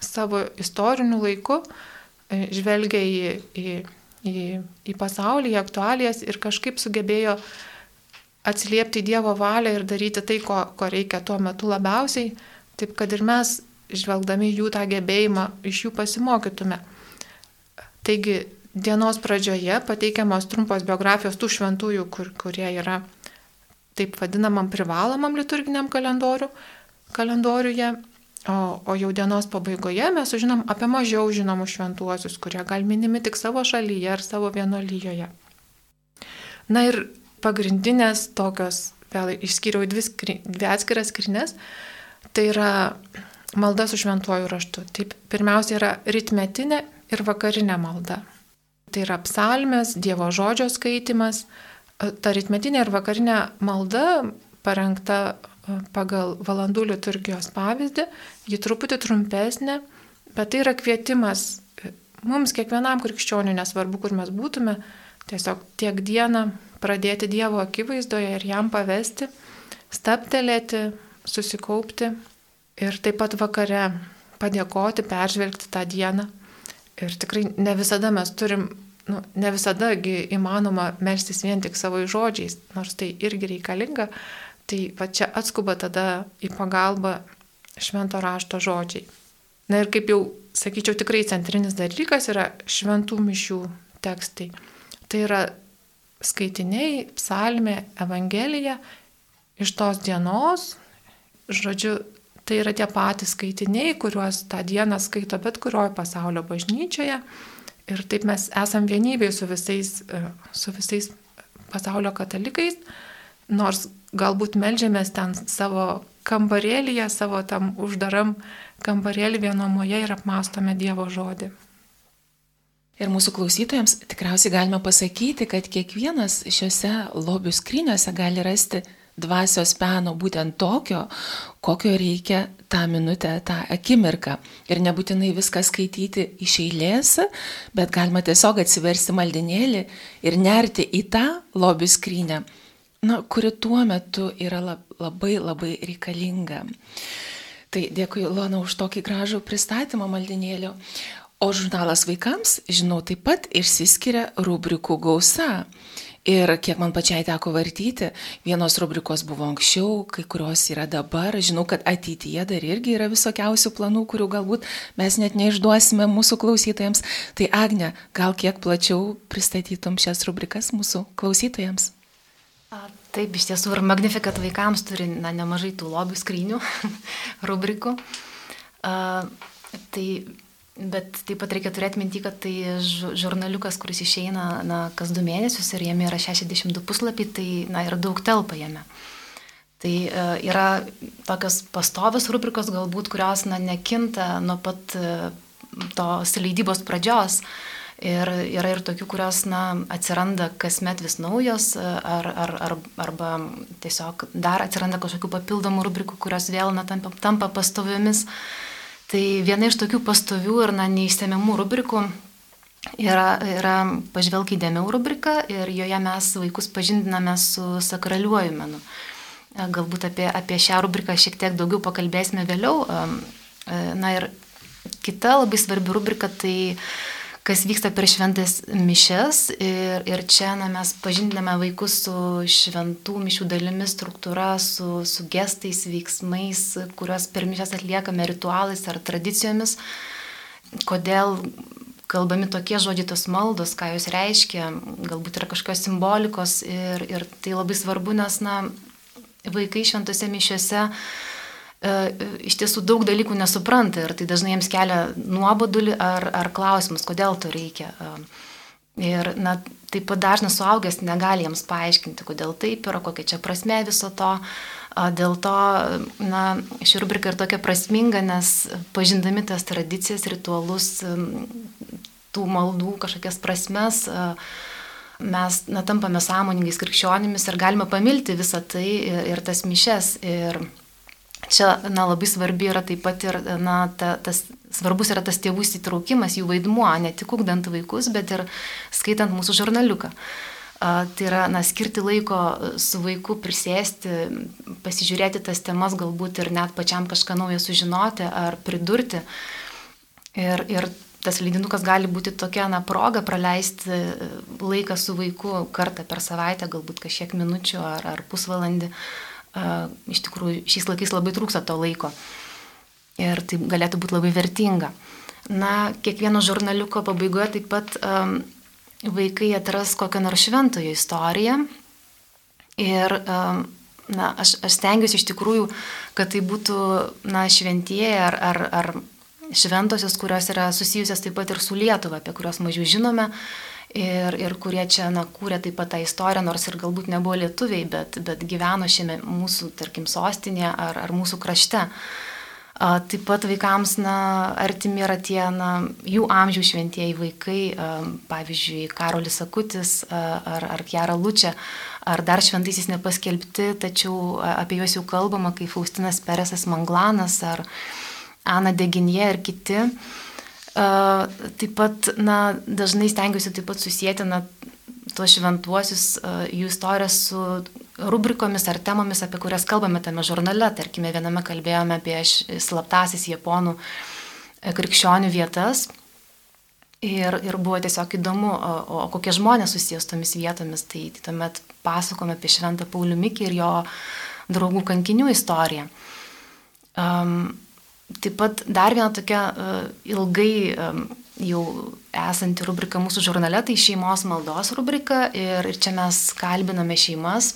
savo 0.00 0.44
istoriniu 0.62 1.18
laiku 1.24 1.60
e, 2.30 2.46
žvelgia 2.54 3.02
į, 3.02 3.16
į, 3.58 3.76
į, 4.26 4.46
į 4.86 4.96
pasaulį, 4.98 5.54
į 5.54 5.60
aktualijas 5.60 6.22
ir 6.26 6.40
kažkaip 6.42 6.80
sugebėjo 6.82 7.36
atsiliepti 8.46 9.02
Dievo 9.06 9.34
valią 9.38 9.74
ir 9.74 9.86
daryti 9.88 10.22
tai, 10.22 10.38
ko, 10.44 10.60
ko 10.78 10.90
reikia 10.92 11.22
tuo 11.26 11.38
metu 11.42 11.70
labiausiai, 11.70 12.34
taip 12.78 12.94
kad 12.98 13.12
ir 13.12 13.24
mes 13.26 13.58
žvelgdami 13.90 14.50
jų 14.52 14.70
tą 14.74 14.84
gebėjimą, 14.90 15.48
iš 15.66 15.86
jų 15.86 15.94
pasimokytume. 15.96 16.78
Taigi 18.06 18.38
dienos 18.74 19.18
pradžioje 19.22 19.80
pateikiamos 19.88 20.46
trumpos 20.50 20.84
biografijos 20.86 21.38
tų 21.40 21.50
šventųjų, 21.56 22.06
kur, 22.12 22.30
kurie 22.38 22.68
yra 22.76 23.00
taip 23.96 24.18
vadinamam 24.20 24.68
privalomam 24.70 25.38
liturginiam 25.38 25.88
kalendoriu, 25.88 26.50
kalendoriuje, 27.16 27.94
o, 28.48 28.82
o 28.86 28.96
jau 28.98 29.12
dienos 29.12 29.48
pabaigoje 29.50 30.10
mes 30.14 30.30
sužinom 30.30 30.64
apie 30.70 30.88
mažiau 30.90 31.30
žinomus 31.34 31.74
šventuosius, 31.74 32.38
kurie 32.38 32.62
gal 32.68 32.86
minimi 32.86 33.22
tik 33.22 33.38
savo 33.38 33.64
šalyje 33.66 34.12
ar 34.12 34.22
savo 34.22 34.50
vienolyjoje. 34.54 35.28
Na 36.68 36.82
ir 36.86 37.00
pagrindinės 37.44 38.30
tokios, 38.38 38.92
vėl 39.14 39.36
išskyriau 39.36 39.86
dvi, 39.86 40.02
skri, 40.02 40.38
dvi 40.46 40.68
atskiras 40.70 41.12
skrinės, 41.12 41.54
tai 42.34 42.48
yra 42.50 42.70
malda 43.56 43.86
su 43.86 43.98
šventuoju 44.00 44.50
raštu. 44.50 44.86
Taip, 44.94 45.14
pirmiausia 45.30 45.78
yra 45.78 45.92
ritmetinė 46.06 46.82
ir 47.14 47.22
vakarinė 47.26 47.78
malda. 47.80 48.22
Tai 48.90 49.02
yra 49.02 49.18
psalmės, 49.22 49.94
Dievo 49.98 50.28
žodžio 50.34 50.68
skaitimas. 50.72 51.44
Ta 51.96 52.32
ritmetinė 52.36 52.84
ir 52.84 52.92
vakarinė 52.92 53.38
malda 53.64 54.06
parengta 54.66 55.36
pagal 55.94 56.36
valandų 56.46 56.86
liturgijos 56.92 57.50
pavyzdį, 57.54 58.06
ji 58.50 58.58
truputį 58.62 58.98
trumpesnė, 59.02 59.80
bet 60.36 60.52
tai 60.52 60.62
yra 60.62 60.74
kvietimas 60.78 61.46
e, 61.82 61.92
mums 62.26 62.54
kiekvienam 62.56 63.02
krikščioniui, 63.02 63.56
nesvarbu, 63.58 64.00
kur 64.02 64.14
mes 64.18 64.30
būtume, 64.34 64.76
tiesiog 65.30 65.64
tiek 65.80 65.98
dieną 66.06 66.46
pradėti 66.82 67.28
Dievo 67.30 67.60
akivaizdoje 67.62 68.36
ir 68.36 68.46
jam 68.46 68.70
pavesti, 68.70 69.28
staptelėti, 69.94 70.90
susikaupti 71.26 72.12
ir 72.82 72.98
taip 73.02 73.18
pat 73.22 73.34
vakare 73.40 73.88
padėkoti, 74.40 75.04
peržvelgti 75.08 75.70
tą 75.72 75.84
dieną. 75.88 76.26
Ir 77.02 77.14
tikrai 77.20 77.44
ne 77.56 77.74
visada 77.76 78.12
mes 78.14 78.30
turim, 78.38 78.68
nu, 79.10 79.20
ne 79.36 79.52
visada 79.52 79.92
įmanoma 79.96 80.92
melstis 81.04 81.42
vien 81.44 81.60
tik 81.64 81.76
savo 81.76 82.02
žodžiais, 82.08 82.58
nors 82.76 82.96
tai 82.96 83.10
irgi 83.26 83.50
reikalinga, 83.56 84.08
tai 84.66 84.80
va 84.98 85.08
čia 85.08 85.28
atskuba 85.38 85.76
tada 85.78 86.24
į 86.42 86.50
pagalbą 86.56 87.20
švento 87.78 88.20
rašto 88.22 88.60
žodžiai. 88.62 89.06
Na 89.70 89.82
ir 89.82 89.90
kaip 89.92 90.10
jau 90.10 90.20
sakyčiau, 90.56 90.96
tikrai 90.98 91.24
centrinis 91.28 91.76
dalykas 91.78 92.30
yra 92.32 92.50
šventų 92.70 93.18
mišių 93.22 93.60
tekstai. 94.04 94.50
Tai 95.06 95.22
yra 95.22 95.40
skaitiniai, 96.24 97.06
psalmė, 97.18 97.80
evangelija 98.02 98.78
iš 99.60 99.72
tos 99.78 100.00
dienos, 100.04 100.74
žodžiu, 101.48 101.98
Tai 102.46 102.60
yra 102.62 102.70
tie 102.70 102.86
patys 102.86 103.32
skaitiniai, 103.34 103.96
kuriuos 103.98 104.44
tą 104.46 104.60
dieną 104.62 105.00
skaito 105.02 105.38
bet 105.42 105.58
kurioje 105.58 105.90
pasaulio 105.96 106.44
bažnyčioje. 106.46 107.16
Ir 107.90 108.02
taip 108.06 108.26
mes 108.28 108.44
esam 108.54 108.86
vienybėj 108.86 109.32
su 109.34 109.48
visais, 109.50 109.90
e, 110.06 110.20
su 110.54 110.70
visais 110.74 111.10
pasaulio 111.72 112.12
katalikais, 112.14 112.78
nors 113.50 113.88
galbūt 114.14 114.58
melžiamės 114.60 115.12
ten 115.16 115.34
savo 115.34 116.04
kambarėlyje, 116.26 117.08
savo 117.10 117.42
tam 117.46 117.74
uždaram 117.82 118.34
kambarėlį 118.86 119.46
vienomoje 119.46 120.02
ir 120.02 120.12
apmastome 120.12 120.74
Dievo 120.78 121.08
žodį. 121.10 121.50
Ir 122.96 123.10
mūsų 123.12 123.34
klausytojams 123.36 123.98
tikriausiai 124.08 124.54
galime 124.54 124.78
pasakyti, 124.80 125.44
kad 125.50 125.66
kiekvienas 125.68 126.44
šiuose 126.48 126.92
lobių 127.12 127.52
skryniuose 127.52 128.12
gali 128.16 128.44
rasti 128.44 128.80
dvasios 129.16 129.72
peno 129.76 130.14
būtent 130.16 130.56
tokio, 130.60 131.06
kokio 131.64 131.92
reikia 131.96 132.46
tą 132.72 132.84
minutę, 132.88 133.34
tą 133.44 133.58
akimirką. 133.72 134.36
Ir 134.72 134.80
nebūtinai 134.84 135.32
viską 135.36 135.62
skaityti 135.64 136.26
iš 136.44 136.58
eilės, 136.64 137.12
bet 137.76 137.92
galima 137.92 138.24
tiesiog 138.24 138.60
atsiversti 138.64 139.16
maldinėlį 139.16 139.82
ir 140.28 140.38
nerti 140.40 140.84
į 140.84 141.02
tą 141.12 141.26
lobių 141.56 141.88
skrynę, 141.88 142.42
na, 143.02 143.22
kuri 143.22 143.50
tuo 143.50 143.84
metu 143.84 144.30
yra 144.40 144.62
labai 145.00 145.36
labai 145.38 145.76
reikalinga. 145.82 146.64
Tai 147.70 147.82
dėkui, 147.92 148.24
Lona, 148.30 148.62
už 148.62 148.78
tokį 148.80 149.02
gražų 149.04 149.42
pristatymą 149.44 150.06
maldinėlio. 150.08 150.76
O 151.42 151.50
žurnalas 151.52 152.06
vaikams, 152.08 152.62
žinau, 152.72 153.02
taip 153.04 153.26
pat 153.26 153.50
išsiskiria 153.52 154.30
rubrikų 154.40 154.96
gausa. 155.02 155.66
Ir 156.26 156.50
kiek 156.58 156.80
man 156.82 156.90
pačiai 156.90 157.22
teko 157.22 157.52
vartyti, 157.54 158.08
vienos 158.42 158.78
rubrikos 158.82 159.22
buvo 159.22 159.44
anksčiau, 159.46 160.00
kai 160.10 160.24
kurios 160.26 160.64
yra 160.74 160.88
dabar. 160.90 161.36
Žinau, 161.38 161.62
kad 161.70 161.84
ateityje 161.86 162.42
dar 162.50 162.66
irgi 162.66 162.96
yra 162.96 163.06
visokiausių 163.12 163.70
planų, 163.76 164.06
kurių 164.10 164.26
galbūt 164.32 164.66
mes 164.98 165.20
net 165.22 165.38
neišduosime 165.38 166.08
mūsų 166.10 166.40
klausytojams. 166.42 167.04
Tai 167.38 167.50
Agne, 167.54 167.92
gal 168.16 168.34
kiek 168.34 168.58
plačiau 168.58 169.14
pristatytum 169.30 170.00
šias 170.02 170.26
rubrikas 170.26 170.72
mūsų 170.74 171.04
klausytojams? 171.14 171.92
A, 172.74 172.86
taip, 173.14 173.36
iš 173.38 173.50
tiesų 173.52 173.76
ir 173.76 173.84
Magnificat 173.86 174.40
vaikams 174.42 174.82
turi 174.88 175.06
na, 175.10 175.30
nemažai 175.34 175.70
tų 175.78 175.92
lobių 175.92 176.18
skrynių 176.18 176.58
rubrikų. 177.50 177.94
A, 178.86 178.96
tai 179.94 180.08
Bet 180.76 181.22
taip 181.24 181.38
pat 181.40 181.54
reikia 181.56 181.70
turėti 181.72 181.96
minti, 181.96 182.20
kad 182.20 182.34
tai 182.44 182.52
žurnaliukas, 183.16 183.78
kuris 183.80 184.02
išeina 184.04 184.60
na, 184.68 184.80
kas 184.96 185.08
du 185.16 185.22
mėnesius 185.24 185.70
ir 185.72 185.86
jame 185.86 186.04
yra 186.04 186.18
62 186.20 186.82
puslapiai, 186.84 187.30
tai 187.32 187.46
na, 187.72 187.86
yra 187.88 187.96
daug 187.96 188.20
telpa 188.20 188.58
jame. 188.60 188.82
Tai 189.80 189.94
e, 190.04 190.26
yra 190.44 190.84
tokios 191.24 191.62
pastovios 191.72 192.28
rubrikos 192.28 192.68
galbūt, 192.74 193.08
kurios 193.12 193.46
na, 193.48 193.56
nekinta 193.56 194.36
nuo 194.44 194.58
pat 194.60 194.92
e, 195.00 195.30
tos 195.96 196.36
leidybos 196.44 196.84
pradžios. 196.84 197.40
Ir 198.04 198.28
yra 198.28 198.74
ir 198.74 198.82
tokių, 198.84 199.06
kurios 199.08 199.46
na, 199.48 199.70
atsiranda 199.88 200.50
kasmet 200.60 201.00
vis 201.00 201.16
naujos, 201.16 201.70
e, 201.80 201.80
ar, 201.80 202.26
ar, 202.28 202.52
ar, 202.66 202.74
arba 203.00 203.30
tiesiog 203.80 204.26
dar 204.34 204.66
atsiranda 204.66 205.00
kažkokių 205.00 205.30
papildomų 205.32 205.86
rubrikų, 205.86 206.18
kurios 206.20 206.50
vėl 206.52 206.74
na, 206.76 206.84
tampa, 206.84 207.14
tampa 207.24 207.48
pastoviomis. 207.48 208.26
Tai 209.08 209.22
viena 209.46 209.70
iš 209.70 209.78
tokių 209.80 210.02
pastovių 210.04 210.58
ir 210.66 210.74
na, 210.76 210.90
neįstemiamų 210.92 211.56
rubrikų 211.62 212.04
yra, 213.00 213.38
yra 213.48 213.76
pažvelk 214.12 214.52
įdėmiau 214.58 214.92
rubrika 214.92 215.38
ir 215.48 215.72
joje 215.72 216.00
mes 216.02 216.30
vaikus 216.42 216.68
pažindiname 216.68 217.38
su 217.40 217.78
sakraliuoju 217.80 218.52
menu. 218.58 218.82
Galbūt 219.56 220.10
apie, 220.10 220.26
apie 220.28 220.58
šią 220.60 220.82
rubriką 220.84 221.16
šiek 221.16 221.38
tiek 221.40 221.56
daugiau 221.56 221.80
pakalbėsime 221.80 222.44
vėliau. 222.44 222.84
Na 223.96 224.10
ir 224.18 224.28
kita 225.00 225.38
labai 225.40 225.56
svarbi 225.56 225.96
rubrika 225.96 226.28
tai 226.28 226.76
kas 227.46 227.62
vyksta 227.68 227.92
per 227.94 228.08
šventas 228.10 228.58
mišes 228.74 229.38
ir, 229.54 230.02
ir 230.08 230.22
čia 230.26 230.56
na, 230.58 230.66
mes 230.72 230.90
pažindiname 231.02 231.54
vaikus 231.60 232.00
su 232.02 232.16
šventų 232.50 233.20
mišių 233.22 233.46
dalimis, 233.52 233.94
struktūra, 233.94 234.56
su, 234.62 235.04
su 235.06 235.28
gestais, 235.30 235.84
veiksmais, 235.86 236.64
kuriuos 236.98 237.28
per 237.30 237.46
mišes 237.46 237.76
atliekame 237.78 238.26
ritualais 238.26 238.82
ar 238.90 238.98
tradicijomis, 238.98 239.76
kodėl 240.90 241.38
kalbami 242.10 242.50
tokie 242.50 242.80
žodžiai 242.82 243.06
tos 243.12 243.26
maldos, 243.30 243.76
ką 243.78 243.92
jos 243.94 244.08
reiškia, 244.14 244.72
galbūt 245.06 245.38
yra 245.38 245.48
kažkokios 245.50 245.86
simbolikos 245.86 246.58
ir, 246.66 247.06
ir 247.10 247.26
tai 247.42 247.54
labai 247.54 247.78
svarbu, 247.78 248.14
nes 248.18 248.40
na, 248.42 248.58
vaikai 249.46 249.86
šventose 249.86 250.26
mišiuose 250.30 250.88
iš 251.82 252.56
tiesų 252.56 252.82
daug 252.88 253.04
dalykų 253.06 253.36
nesupranta 253.36 254.06
ir 254.06 254.14
tai 254.16 254.26
dažnai 254.28 254.54
jiems 254.54 254.70
kelia 254.72 255.00
nuobodulį 255.16 255.96
ar, 256.00 256.30
ar 256.32 256.50
klausimus, 256.56 257.04
kodėl 257.06 257.36
to 257.40 257.52
reikia. 257.52 257.92
Ir 258.96 259.34
na, 259.36 259.58
taip 259.92 260.06
pat 260.08 260.22
dažnas 260.24 260.56
suaugęs 260.56 261.02
negali 261.04 261.44
jiems 261.44 261.66
paaiškinti, 261.68 262.24
kodėl 262.24 262.54
taip 262.56 262.88
yra, 262.88 263.02
kokia 263.04 263.28
čia 263.34 263.38
prasme 263.42 263.82
viso 263.84 264.08
to. 264.08 264.38
Dėl 264.96 265.36
to, 265.44 265.56
na, 266.24 266.44
ši 266.80 267.02
rubrika 267.02 267.28
ir 267.28 267.36
tokia 267.36 267.58
prasminga, 267.60 268.22
nes 268.24 268.54
pažindami 268.96 269.44
tas 269.44 269.66
tradicijas, 269.68 270.24
ritualus, 270.32 271.04
tų 272.32 272.46
maldų, 272.48 272.94
kažkokias 273.04 273.36
prasmes, 273.42 274.00
mes, 275.20 275.60
na, 275.68 275.84
tampame 275.84 276.24
sąmoningais 276.24 276.80
krikščionimis 276.80 277.44
ir 277.50 277.60
galime 277.60 277.84
pamilti 277.92 278.36
visą 278.40 278.62
tai 278.64 278.86
ir, 278.88 279.22
ir 279.34 279.44
tas 279.44 279.66
mišes. 279.68 280.14
Ir 280.24 280.62
čia, 281.48 281.76
na, 281.88 282.06
labai 282.10 282.28
svarbi 282.28 282.70
yra 282.70 282.82
taip 282.86 283.02
pat 283.04 283.24
ir, 283.26 283.38
na, 283.62 283.86
ta, 283.98 284.16
tas 284.22 284.44
svarbus 284.74 285.12
yra 285.14 285.22
tas 285.24 285.38
tėvų 285.42 285.64
įsitraukimas, 285.64 286.36
jų 286.38 286.48
vaidmuo, 286.50 286.88
ne 287.02 287.12
tik 287.16 287.32
ugdant 287.36 287.68
vaikus, 287.72 288.10
bet 288.14 288.32
ir 288.34 288.44
skaitant 288.94 289.32
mūsų 289.34 289.56
žurnaliuką. 289.62 290.12
Tai 290.76 291.24
yra, 291.24 291.46
na, 291.48 291.62
skirti 291.64 292.02
laiko 292.04 292.38
su 292.82 293.00
vaiku, 293.00 293.38
prisėsti, 293.40 294.10
pasižiūrėti 294.84 295.40
tas 295.46 295.62
temas, 295.64 295.96
galbūt 295.96 296.42
ir 296.44 296.52
net 296.52 296.74
pačiam 296.76 297.08
kažką 297.08 297.38
naujo 297.38 297.62
sužinoti 297.62 298.28
ar 298.28 298.58
pridurti. 298.66 299.22
Ir, 300.36 300.66
ir 300.68 300.90
tas 301.24 301.40
leidinukas 301.40 301.82
gali 301.86 302.10
būti 302.10 302.34
tokia, 302.36 302.66
na, 302.68 302.82
proga 302.84 303.22
praleisti 303.24 304.02
laiką 304.60 304.98
su 305.00 305.16
vaiku 305.16 305.64
kartą 305.74 306.04
per 306.04 306.20
savaitę, 306.20 306.68
galbūt 306.70 307.00
kažkiek 307.06 307.32
minučių 307.38 307.80
ar, 307.80 308.06
ar 308.12 308.22
pusvalandį. 308.28 308.92
Iš 310.12 310.20
tikrųjų, 310.26 310.66
šiais 310.68 310.88
laikais 310.90 311.14
labai 311.14 311.32
trūksta 311.32 311.62
to 311.64 311.78
laiko. 311.80 312.10
Uh, 312.12 312.46
ir 313.20 313.40
tai 313.48 313.58
galėtų 313.60 314.00
būti 314.00 314.16
labai 314.16 314.32
vertinga. 314.34 314.92
Na, 315.48 315.92
kiekvieno 316.02 316.42
žurnaliuko 316.42 317.04
pabaigoje 317.06 317.56
taip 317.56 317.68
pat 317.70 317.96
um, 318.00 318.38
vaikai 319.16 319.52
atras 319.56 319.94
kokią 319.98 320.22
nors 320.24 320.46
šventojo 320.46 320.92
istoriją. 320.92 321.60
Ir 322.82 323.14
um, 323.22 323.62
na, 324.12 324.32
aš, 324.36 324.56
aš 324.66 324.78
stengiuosi 324.80 325.20
iš 325.20 325.28
tikrųjų, 325.30 325.68
kad 326.18 326.34
tai 326.34 326.42
būtų 326.44 326.80
na, 327.30 327.46
šventieji 327.52 328.18
ar, 328.26 328.36
ar, 328.50 328.60
ar 328.80 328.90
šventosios, 329.54 330.18
kurios 330.18 330.50
yra 330.52 330.68
susijusios 330.74 331.22
taip 331.22 331.38
pat 331.38 331.54
ir 331.54 331.62
su 331.62 331.78
Lietuva, 331.78 332.20
apie 332.20 332.34
kurios 332.36 332.60
mažiau 332.60 332.84
žinome. 332.88 333.30
Ir, 333.96 334.34
ir 334.34 334.52
kurie 334.60 334.82
čia, 334.90 335.06
na, 335.14 335.22
kūrė 335.24 335.60
taip 335.62 335.76
pat 335.78 335.94
tą 335.94 336.00
istoriją, 336.02 336.42
nors 336.44 336.66
ir 336.68 336.76
galbūt 336.80 337.06
nebuvo 337.08 337.36
lietuviai, 337.38 337.86
bet, 337.88 338.18
bet 338.26 338.42
gyveno 338.44 338.88
šiame 338.90 339.20
mūsų, 339.24 339.70
tarkim, 339.78 340.08
sostinėje 340.10 340.72
ar, 340.72 340.98
ar 341.06 341.14
mūsų 341.16 341.38
krašte. 341.40 341.86
Uh, 341.86 342.34
Taip 342.76 343.22
pat 343.24 343.46
vaikams 343.48 343.94
na, 344.04 344.52
artimi 344.60 345.00
yra 345.00 345.14
tie 345.16 345.40
na, 345.48 345.86
jų 346.04 346.26
amžiaus 346.28 346.74
šventieji 346.74 347.14
vaikai, 347.16 347.60
pavyzdžiui, 348.28 348.82
Karolis 348.92 349.40
Akutis 349.40 349.92
ar, 350.12 350.66
ar 350.74 350.84
Kjara 350.84 351.14
Lučia, 351.16 351.54
ar 352.04 352.20
dar 352.26 352.44
šventaisiais 352.44 352.90
nepaskelbti, 352.92 353.70
tačiau 353.80 354.42
apie 354.44 354.82
juos 354.82 354.98
jau 354.98 355.06
kalbama, 355.08 355.54
kaip 355.56 355.72
Faustinas 355.72 356.20
Peresas 356.20 356.66
Manglanas 356.68 357.38
ar 357.48 357.64
Ana 358.44 358.74
Deginė 358.76 359.30
ir 359.30 359.40
kiti. 359.40 359.80
Taip 360.76 361.72
pat, 361.78 362.10
na, 362.20 362.38
dažnai 362.68 363.08
stengiuosi 363.08 363.54
taip 363.56 363.64
pat 363.70 363.80
susijęti 363.80 364.26
na, 364.28 364.42
tuos 365.16 365.32
šventuosius, 365.38 366.06
jų 366.52 366.68
istoriją 366.68 367.08
su 367.12 367.42
rubrikomis 367.96 368.66
ar 368.68 368.78
temomis, 368.84 369.22
apie 369.24 369.40
kurias 369.40 369.64
kalbame 369.68 370.02
tame 370.04 370.24
žurnale. 370.26 370.68
Tarkime, 370.76 371.12
viename 371.14 371.42
kalbėjome 371.46 371.96
apie 371.96 372.18
slaptasis 372.60 373.28
japonų 373.30 373.76
e, 373.76 374.74
krikščionių 374.76 375.30
vietas. 375.32 375.86
Ir, 377.06 377.38
ir 377.44 377.58
buvo 377.60 377.78
tiesiog 377.84 378.16
įdomu, 378.18 378.50
o, 378.50 379.00
o 379.04 379.08
kokie 379.12 379.34
žmonės 379.36 379.76
susijęs 379.76 380.08
tomis 380.10 380.34
vietomis. 380.36 380.84
Tai, 380.90 381.04
tai 381.16 381.24
tuomet 381.28 381.60
pasakome 381.86 382.36
apie 382.36 382.50
Šventą 382.52 382.88
Paulių 382.90 383.18
Mikį 383.20 383.48
ir 383.48 383.58
jo 383.60 383.70
draugų 384.52 384.82
kankinių 384.92 385.30
istoriją. 385.32 385.86
Um, 386.96 387.54
taip 388.22 388.36
pat 388.38 388.64
dar 388.66 388.94
viena 388.94 389.10
tokia 389.14 389.46
uh, 389.50 389.86
ilgai 390.06 390.52
um, 390.74 391.06
jau 391.42 391.62
esanti 392.16 392.64
rubrika 392.66 393.00
mūsų 393.02 393.22
žurnale, 393.24 393.60
tai 393.64 393.76
šeimos 393.78 394.24
maldos 394.28 394.72
rubrika 394.76 395.26
ir, 395.36 395.68
čia 395.76 395.92
mes 395.96 396.20
kalbiname 396.36 396.96
šeimas, 396.98 397.54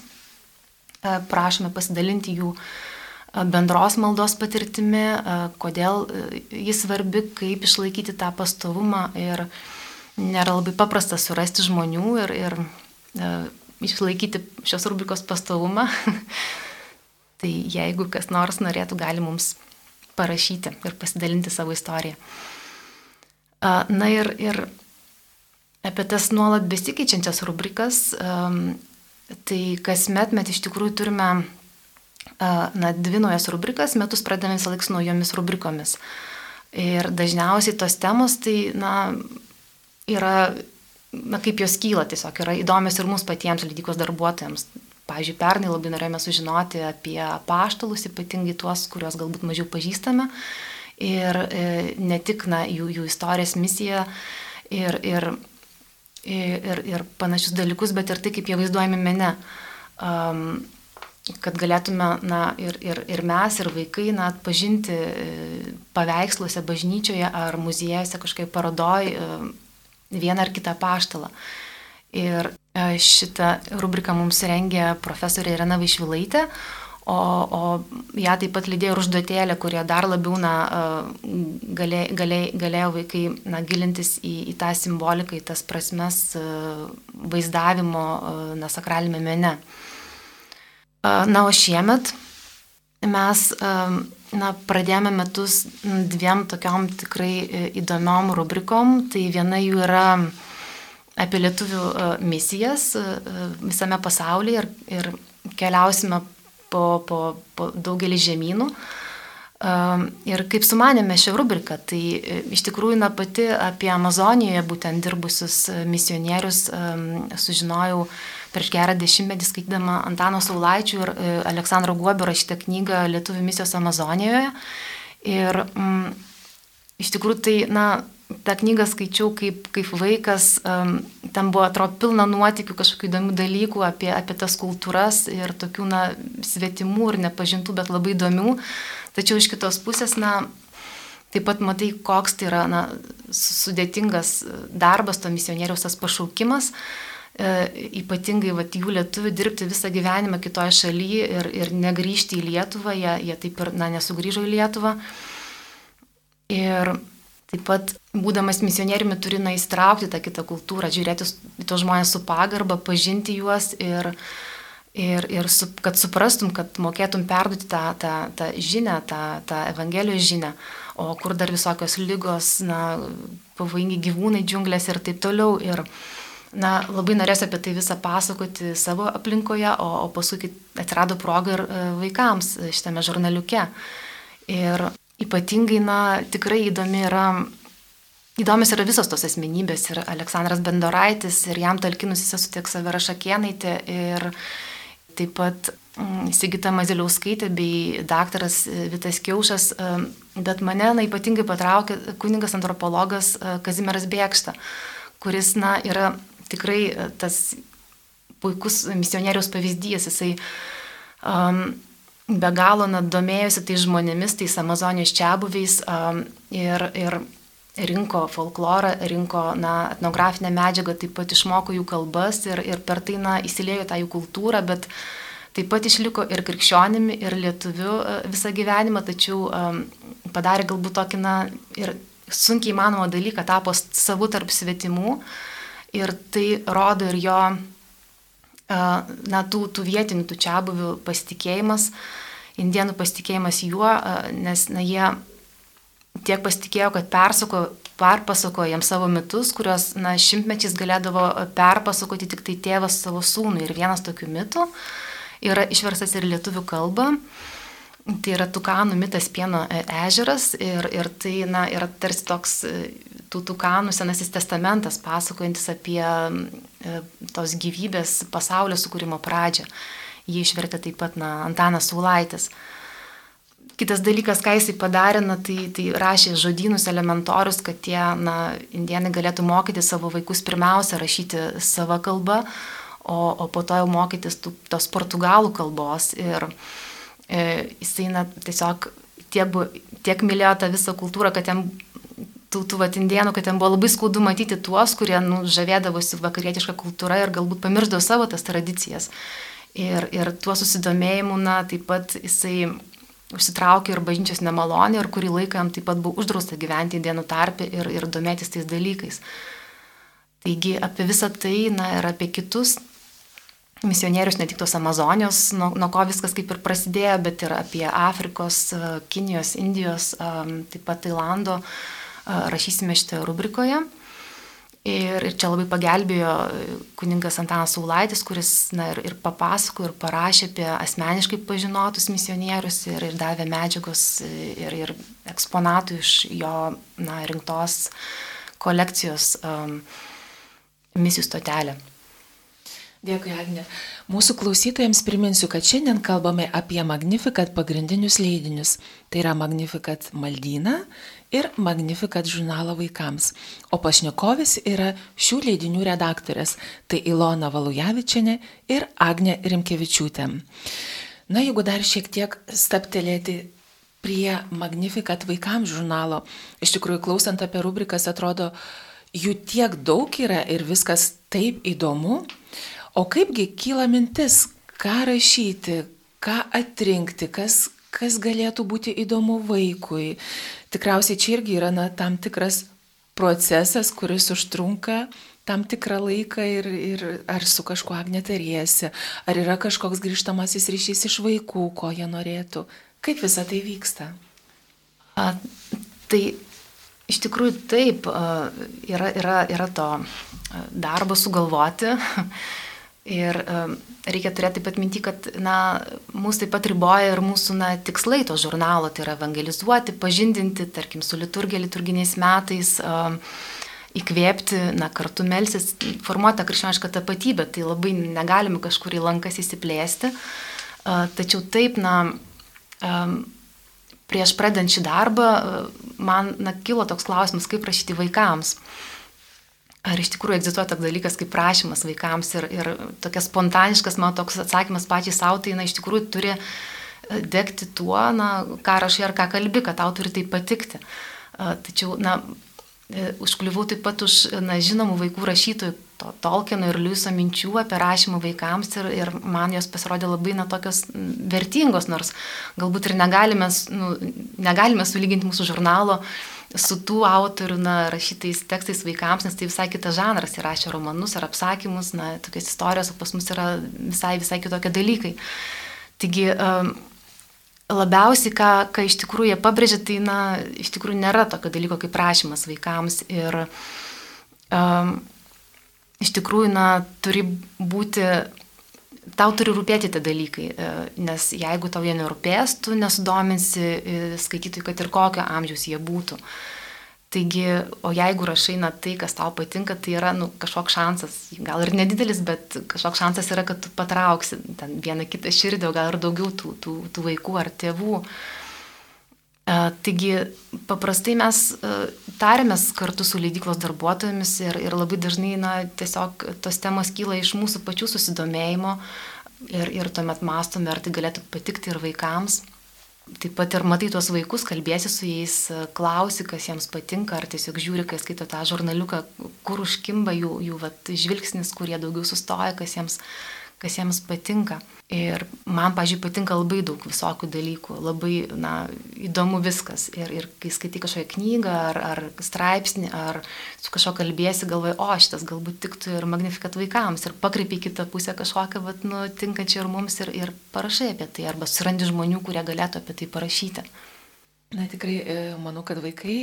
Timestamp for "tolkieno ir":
446.25-446.79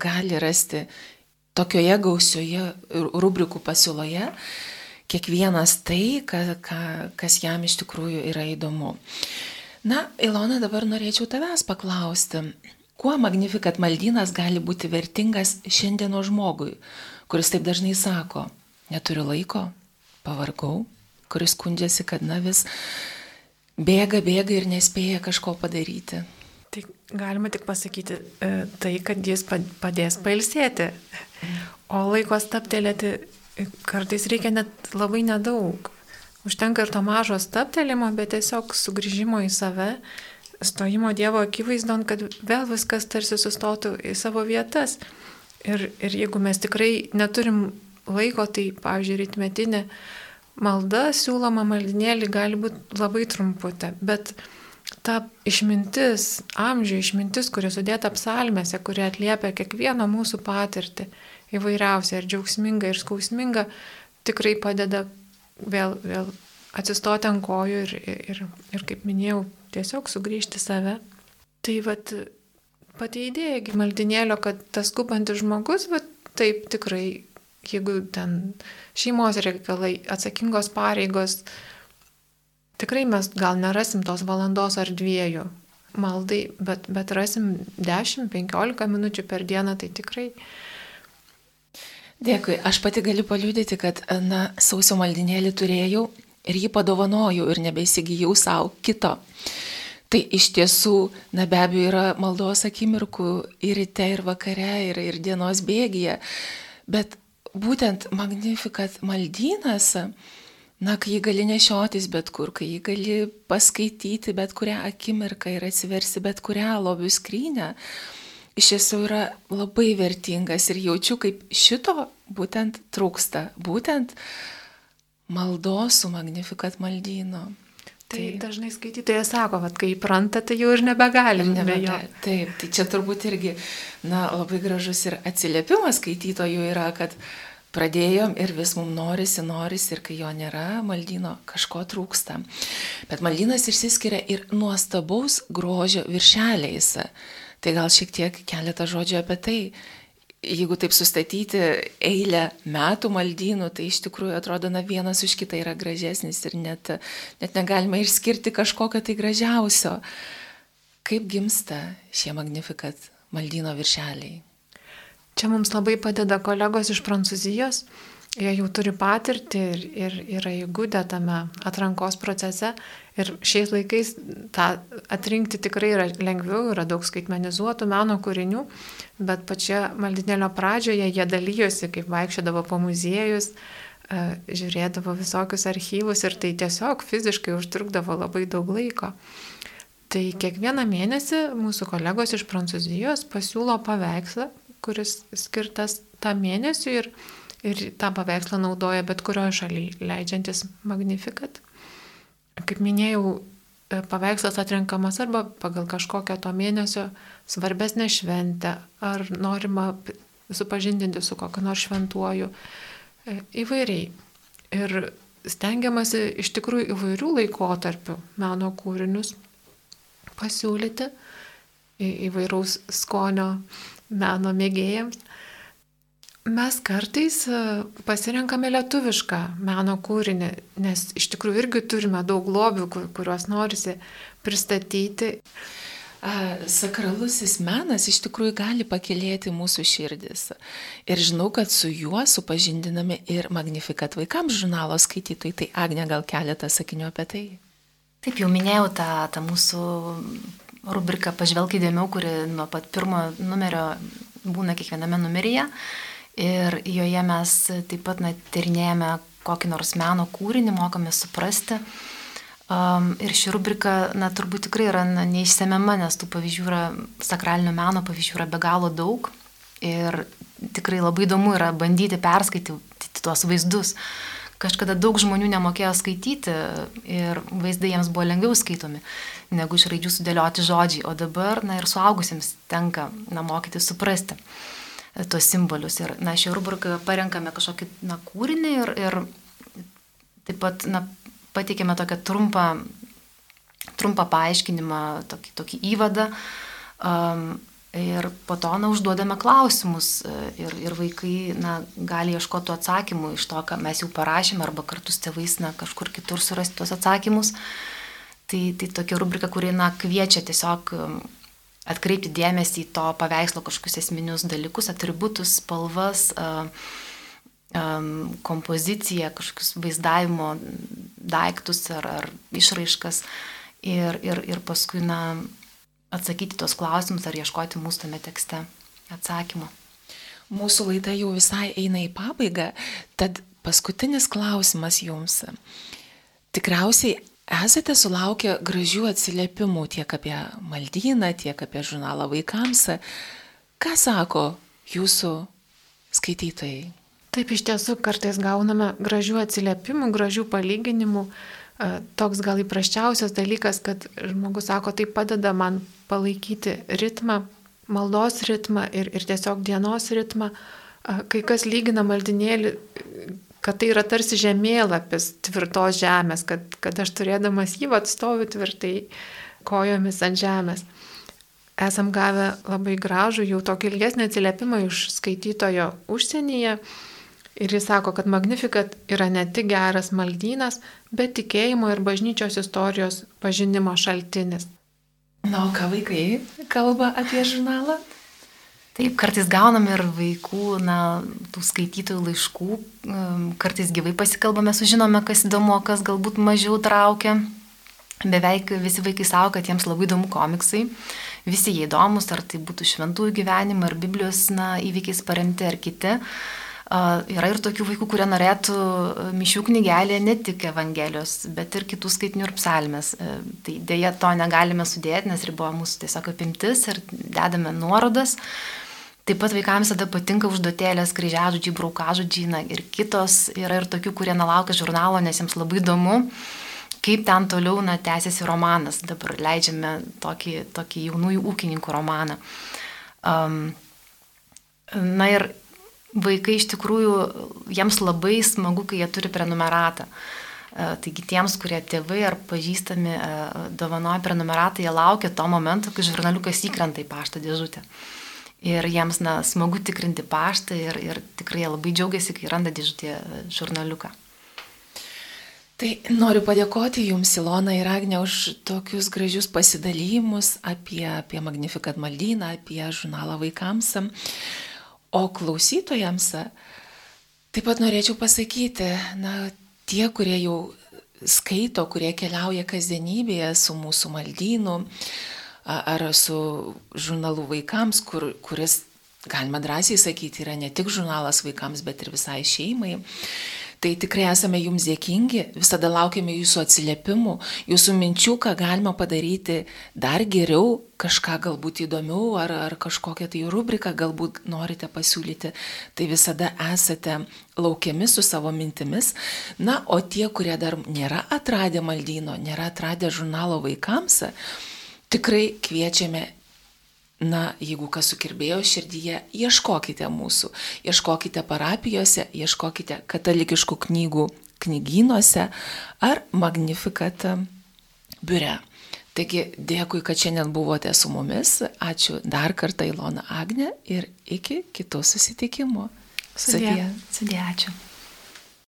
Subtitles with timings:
[0.00, 0.86] gali rasti
[1.52, 4.30] tokioje gausioje rubrikų pasiūloje
[5.10, 6.80] kiekvienas tai, ka, ka,
[7.18, 8.94] kas jam iš tikrųjų yra įdomu.
[9.86, 12.44] Na, Ilona, dabar norėčiau tavęs paklausti,
[13.00, 16.74] kuo Magnifikat maldynas gali būti vertingas šiandieno žmogui,
[17.32, 18.44] kuris taip dažnai sako,
[18.92, 19.70] neturiu laiko,
[20.26, 20.84] pavargau,
[21.32, 22.66] kuris skundžiasi, kad na vis
[23.80, 26.22] bėga, bėga ir nespėja kažko padaryti.
[26.70, 29.42] Tai galima tik pasakyti e, tai, kad jis
[29.80, 30.90] padės pailsėti,
[31.90, 33.16] o laiko staptelėti
[33.88, 35.90] kartais reikia net labai nedaug.
[36.46, 39.90] Užtenka ir to mažo staptelimo, bet tiesiog sugrįžimo į save,
[40.60, 44.98] stojimo Dievo akivaizdon, kad vėl viskas tarsi sustotų į savo vietas.
[45.64, 47.70] Ir, ir jeigu mes tikrai neturim
[48.08, 49.82] laiko, tai, pavyzdžiui, rytmetinė
[50.60, 54.32] malda, siūloma maldinėlį gali būti labai trumputė, bet
[55.04, 61.10] ta išmintis, amžių išmintis, kuri sudėta psalmėse, kuri atliepia kiekvieno mūsų patirtį,
[61.56, 63.66] įvairiausia ir džiaugsminga ir skausminga,
[64.26, 65.04] tikrai padeda
[65.60, 66.30] vėl, vėl
[66.76, 67.94] atsistoti ant kojų ir,
[68.30, 68.42] ir,
[68.74, 70.98] ir, kaip minėjau, tiesiog sugrįžti save.
[71.60, 72.14] Tai vad
[73.00, 76.06] pati idėja maldinėlio, kad tas skubantis žmogus, vad
[76.38, 77.24] taip tikrai,
[77.66, 78.54] jeigu ten
[78.96, 81.40] šeimos reikalai, atsakingos pareigos,
[82.80, 85.48] tikrai mes gal nerasim tos valandos ar dviejų
[86.00, 90.28] maldai, bet, bet rasim 10-15 minučių per dieną, tai tikrai
[92.20, 96.02] Dėkui, aš pati galiu paliūdėti, kad, na, sausio maldinėlį turėjau
[96.44, 99.14] ir jį padovanojau ir nebeįsigijau savo kito.
[100.10, 100.94] Tai iš tiesų,
[101.38, 103.30] na be abejo, yra maldos akimirkų
[103.64, 106.18] ir ryte, ir vakare, ir, ir dienos bėgyje.
[106.90, 107.16] Bet
[107.54, 109.94] būtent magnifikat maldynas,
[110.76, 115.70] na, kai jį gali nešiotis bet kur, kai jį gali paskaityti bet kurią akimirką ir
[115.70, 117.74] atsiversi bet kurią lobių skrynę,
[118.58, 124.14] iš tiesų yra labai vertingas ir jaučiu, kaip šito būtent trūksta, būtent
[125.30, 127.48] maldos su magnifikat maldyno.
[128.10, 131.52] Tai, tai dažnai skaitytojai sako, kad kai įpranta, tai jau ir nebegalim.
[131.54, 132.08] Nebegal.
[132.24, 133.52] Taip, tai čia turbūt irgi,
[134.10, 137.14] na, labai gražus ir atsiliepimas skaitytojų yra, kad
[137.70, 142.40] pradėjom ir vis mums norisi, norisi ir kai jo nėra, maldyno kažko trūksta.
[143.10, 146.96] Bet maldynas išsiskiria ir nuostabaus grožio viršeliais.
[147.60, 149.58] Tai gal šiek tiek keletą žodžių apie tai.
[150.40, 151.60] Jeigu taip sustatyti
[152.00, 156.94] eilę metų maldynų, tai iš tikrųjų atrodo, na vienas už kitą yra gražesnis ir net,
[157.42, 159.98] net negalima išskirti kažkokio tai gražiausio.
[161.04, 164.40] Kaip gimsta šie magnifikat maldyno viršeliai?
[165.36, 167.84] Čia mums labai padeda kolegos iš Prancūzijos.
[168.40, 172.72] Jie jau turi patirtį ir, ir yra įgūdę tame atrankos procese
[173.20, 174.14] Ir šiais laikais
[174.54, 174.66] tą
[175.12, 178.64] atrinkti tikrai yra lengviau, yra daug skaitmenizuotų meno kūrinių,
[179.18, 186.38] bet pačia maldinėlio pradžioje jie dalyjosi, kaip vaikščiodavo po muziejus, e, žiūrėdavo visokius archyvus ir
[186.40, 189.12] tai tiesiog fiziškai užtrukdavo labai daug laiko.
[190.10, 194.48] Tai kiekvieną mėnesį mūsų kolegos iš Prancūzijos pasiūlo paveikslą,
[194.82, 197.12] kuris skirtas tą mėnesį ir
[197.62, 201.60] ir tą paveikslą naudoja bet kurioje šalyje, leidžiantis Magnificat.
[202.66, 203.40] Kaip minėjau,
[203.90, 207.08] e, paveikslas atrenkamas arba pagal kažkokią to mėnesio
[207.50, 209.94] svarbesnę šventę, ar norima
[210.50, 212.50] supažindinti su kokiu nors šventuoju.
[213.26, 214.10] E, įvairiai.
[214.70, 215.12] Ir
[215.48, 219.34] stengiamasi iš tikrųjų įvairių laikotarpių meno kūrinius
[220.38, 221.08] pasiūlyti
[222.00, 223.48] įvairaus skonio
[224.10, 225.18] meno mėgėjams.
[226.48, 227.58] Mes kartais e,
[228.08, 230.48] pasirenkame lietuvišką meno kūrinį,
[230.80, 233.98] nes iš tikrųjų irgi turime daug lobių, kuriuos norisi
[234.46, 235.34] pristatyti.
[236.68, 240.50] Sakralusis menas iš tikrųjų gali pakilėti mūsų širdis.
[241.08, 245.54] Ir žinau, kad su juo supažindinami ir Magnifikat vaikams žurnalo skaitytojai.
[245.56, 247.44] Tai Agne gal keletą sakinių apie tai?
[248.20, 249.80] Taip jau minėjau tą, tą mūsų
[250.92, 253.94] rubriką Pažvelk įdėmiau, kuri nuo pat pirmo numerio
[254.44, 255.64] būna kiekviename numeryje.
[256.40, 257.50] Ir joje mes
[257.90, 261.80] taip pat na, tyrinėjame kokį nors meno kūrinį, mokame suprasti.
[262.70, 266.82] Um, ir ši rubrika, na, turbūt tikrai yra na, neišsemiama, nes tų pavyzdžių yra,
[267.24, 269.28] sakralinio meno pavyzdžių yra be galo daug.
[269.84, 270.22] Ir
[270.76, 273.96] tikrai labai įdomu yra bandyti perskaityti tuos vaizdus.
[274.60, 276.54] Kažkada daug žmonių nemokėjo skaityti
[277.08, 279.00] ir vaizdai jiems buvo lengviau skaitomi
[279.56, 284.79] negu iš raidžių sudėlioti žodžiai, o dabar, na ir suaugusiems tenka, na, mokyti suprasti e,
[285.30, 286.00] tuos simbolius.
[286.04, 289.18] Ir, na, šią rubriką parenkame kažkokį, na, kūrinį ir, ir
[290.48, 291.04] taip pat, na,
[291.56, 292.66] pateikėme tokią trumpą,
[294.00, 296.30] trumpą paaiškinimą, tokį, tokį įvadą.
[297.00, 297.58] Um,
[297.90, 303.48] Ir po to na, užduodame klausimus e, ir, ir vaikai na, gali ieškoti atsakymų iš
[303.50, 307.50] to, ką mes jau parašėme, arba kartu su tėvais na, kažkur kitur surasti tuos atsakymus.
[308.46, 310.94] Tai, tai tokia rubrika, kuri na, kviečia tiesiog
[311.90, 316.30] atkreipti dėmesį į to paveikslo kažkokius esminius dalykus, atributus, spalvas,
[318.46, 320.54] kompoziciją, kažkokius vaizdavimo
[321.20, 323.22] daiktus ar, ar išraiškas
[323.86, 325.38] ir, ir, ir paskui na,
[326.10, 328.64] atsakyti tos klausimus ar ieškoti mūsų tame tekste
[329.14, 329.68] atsakymo.
[330.50, 332.72] Mūsų laida jau visai eina į pabaigą,
[333.14, 335.44] tad paskutinis klausimas jums.
[336.50, 340.36] Tikriausiai Esate sulaukę gražių atsiliepimų tiek apie
[340.70, 342.84] maldyną, tiek apie žurnalą vaikams.
[343.82, 344.44] Ką sako
[344.92, 345.32] jūsų
[346.14, 346.84] skaitytojai?
[347.34, 351.24] Taip iš tiesų kartais gauname gražių atsiliepimų, gražių palyginimų.
[351.26, 357.44] E, toks gal įprasčiausias dalykas, kad žmogus sako, tai padeda man palaikyti ritmą,
[357.90, 360.50] maldos ritmą ir, ir tiesiog dienos ritmą.
[360.50, 362.74] E, kai kas lygina maldinėlį
[363.64, 368.94] kad tai yra tarsi žemėlapis tvirtos žemės, kad, kad aš turėdamas jį atstoviu tvirtai
[369.68, 370.84] kojomis ant žemės.
[371.80, 376.76] Esam gavę labai gražų, jau tokį ilgesnį atsiliepimą iš skaitytojo užsienyje.
[377.60, 380.78] Ir jis sako, kad Magnificat yra ne tik geras maldynas,
[381.12, 384.68] bet tikėjimo ir bažnyčios istorijos pažinimo šaltinis.
[385.48, 386.40] Na, o ką vaikai
[386.72, 387.96] kalba apie žurnalą?
[388.98, 391.22] Taip, kartais gaunam ir vaikų, na,
[391.54, 392.78] tų skaitytojų laiškų,
[393.62, 397.38] kartais gyvai pasikalbame, sužinome, kas įdomu, kas galbūt mažiau traukia.
[398.20, 400.82] Beveik visi vaikai savo, kad jiems labai įdomu komiksai,
[401.46, 406.18] visi jie įdomus, ar tai būtų šventųjų gyvenimai, ar Biblijos na, įvykiais paremti, ar kiti.
[406.18, 408.76] Uh, yra ir tokių vaikų, kurie norėtų
[409.38, 413.12] mišių knygelėje ne tik Evangelijos, bet ir kitų skaitinių ir psalmės.
[413.14, 418.36] Uh, tai dėja to negalime sudėti, nes riboja mūsų tiesiog apimtis ir dedame nuorodas.
[419.28, 423.52] Taip pat vaikams tada patinka užduotėlės, kryžiažodžiai, braukažodžiai na, ir kitos.
[423.54, 426.16] Yra ir tokių, kurie nelaukia žurnalo, nes jiems labai įdomu,
[427.04, 429.02] kaip ten toliau na, tęsiasi romanas.
[429.06, 432.40] Dabar leidžiame tokį, tokį jaunųjų ūkininkų romaną.
[433.20, 433.62] Um,
[434.96, 435.50] na ir
[436.14, 437.16] vaikai iš tikrųjų,
[437.74, 440.06] jiems labai smagu, kai jie turi prenumeratą.
[440.70, 446.06] Uh, taigi tiems, kurie tėvai ar pažįstami uh, dovanoja prenumeratą, jie laukia to momento, kai
[446.06, 447.84] žurnaliukas įkrenta į paštą dėžutę.
[448.60, 453.16] Ir jiems na, smagu tikrinti paštą ir, ir tikrai labai džiaugiasi, kai randa dėžutė
[453.48, 454.12] žurnaliuką.
[455.80, 462.50] Tai noriu padėkoti Jums, Ilona ir Agne, už tokius gražius pasidalymus apie, apie Magnifikat maldyną,
[462.58, 463.94] apie žurnalą vaikams.
[465.10, 466.28] O klausytojams
[467.50, 469.50] taip pat norėčiau pasakyti, na,
[469.90, 470.70] tie, kurie jau
[471.26, 474.76] skaito, kurie keliauja kasdienybėje su mūsų maldynu,
[475.66, 476.38] ar su
[476.94, 478.84] žurnalu vaikams, kur, kuris,
[479.26, 483.00] galima drąsiai sakyti, yra ne tik žurnalas vaikams, bet ir visai šeimai.
[483.80, 487.38] Tai tikrai esame jums dėkingi, visada laukiame jūsų atsiliepimų,
[487.72, 489.62] jūsų minčių, ką galima padaryti
[489.96, 495.54] dar geriau, kažką galbūt įdomiau ar, ar kažkokią tai rubriką galbūt norite pasiūlyti.
[495.96, 497.22] Tai visada esate
[497.56, 499.14] laukiami su savo mintimis.
[499.56, 504.26] Na, o tie, kurie dar nėra atradę maldyno, nėra atradę žurnalo vaikams,
[505.08, 506.26] tikrai kviečiame
[507.20, 510.48] Na, jeigu kas sukirbėjo širdyje, ieškokite mūsų,
[510.88, 514.24] ieškokite parapijose, ieškokite katalikiškų knygų
[514.64, 515.50] knygynuose
[516.00, 517.26] ar Magnificat
[518.24, 518.56] biure.
[519.12, 521.58] Taigi dėkui, kad šiandien buvote su mumis.
[521.82, 525.90] Ačiū dar kartą Ilona Agne ir iki kitų susitikimų.
[526.38, 526.88] Sudė.
[527.12, 527.74] Sudė, ačiū.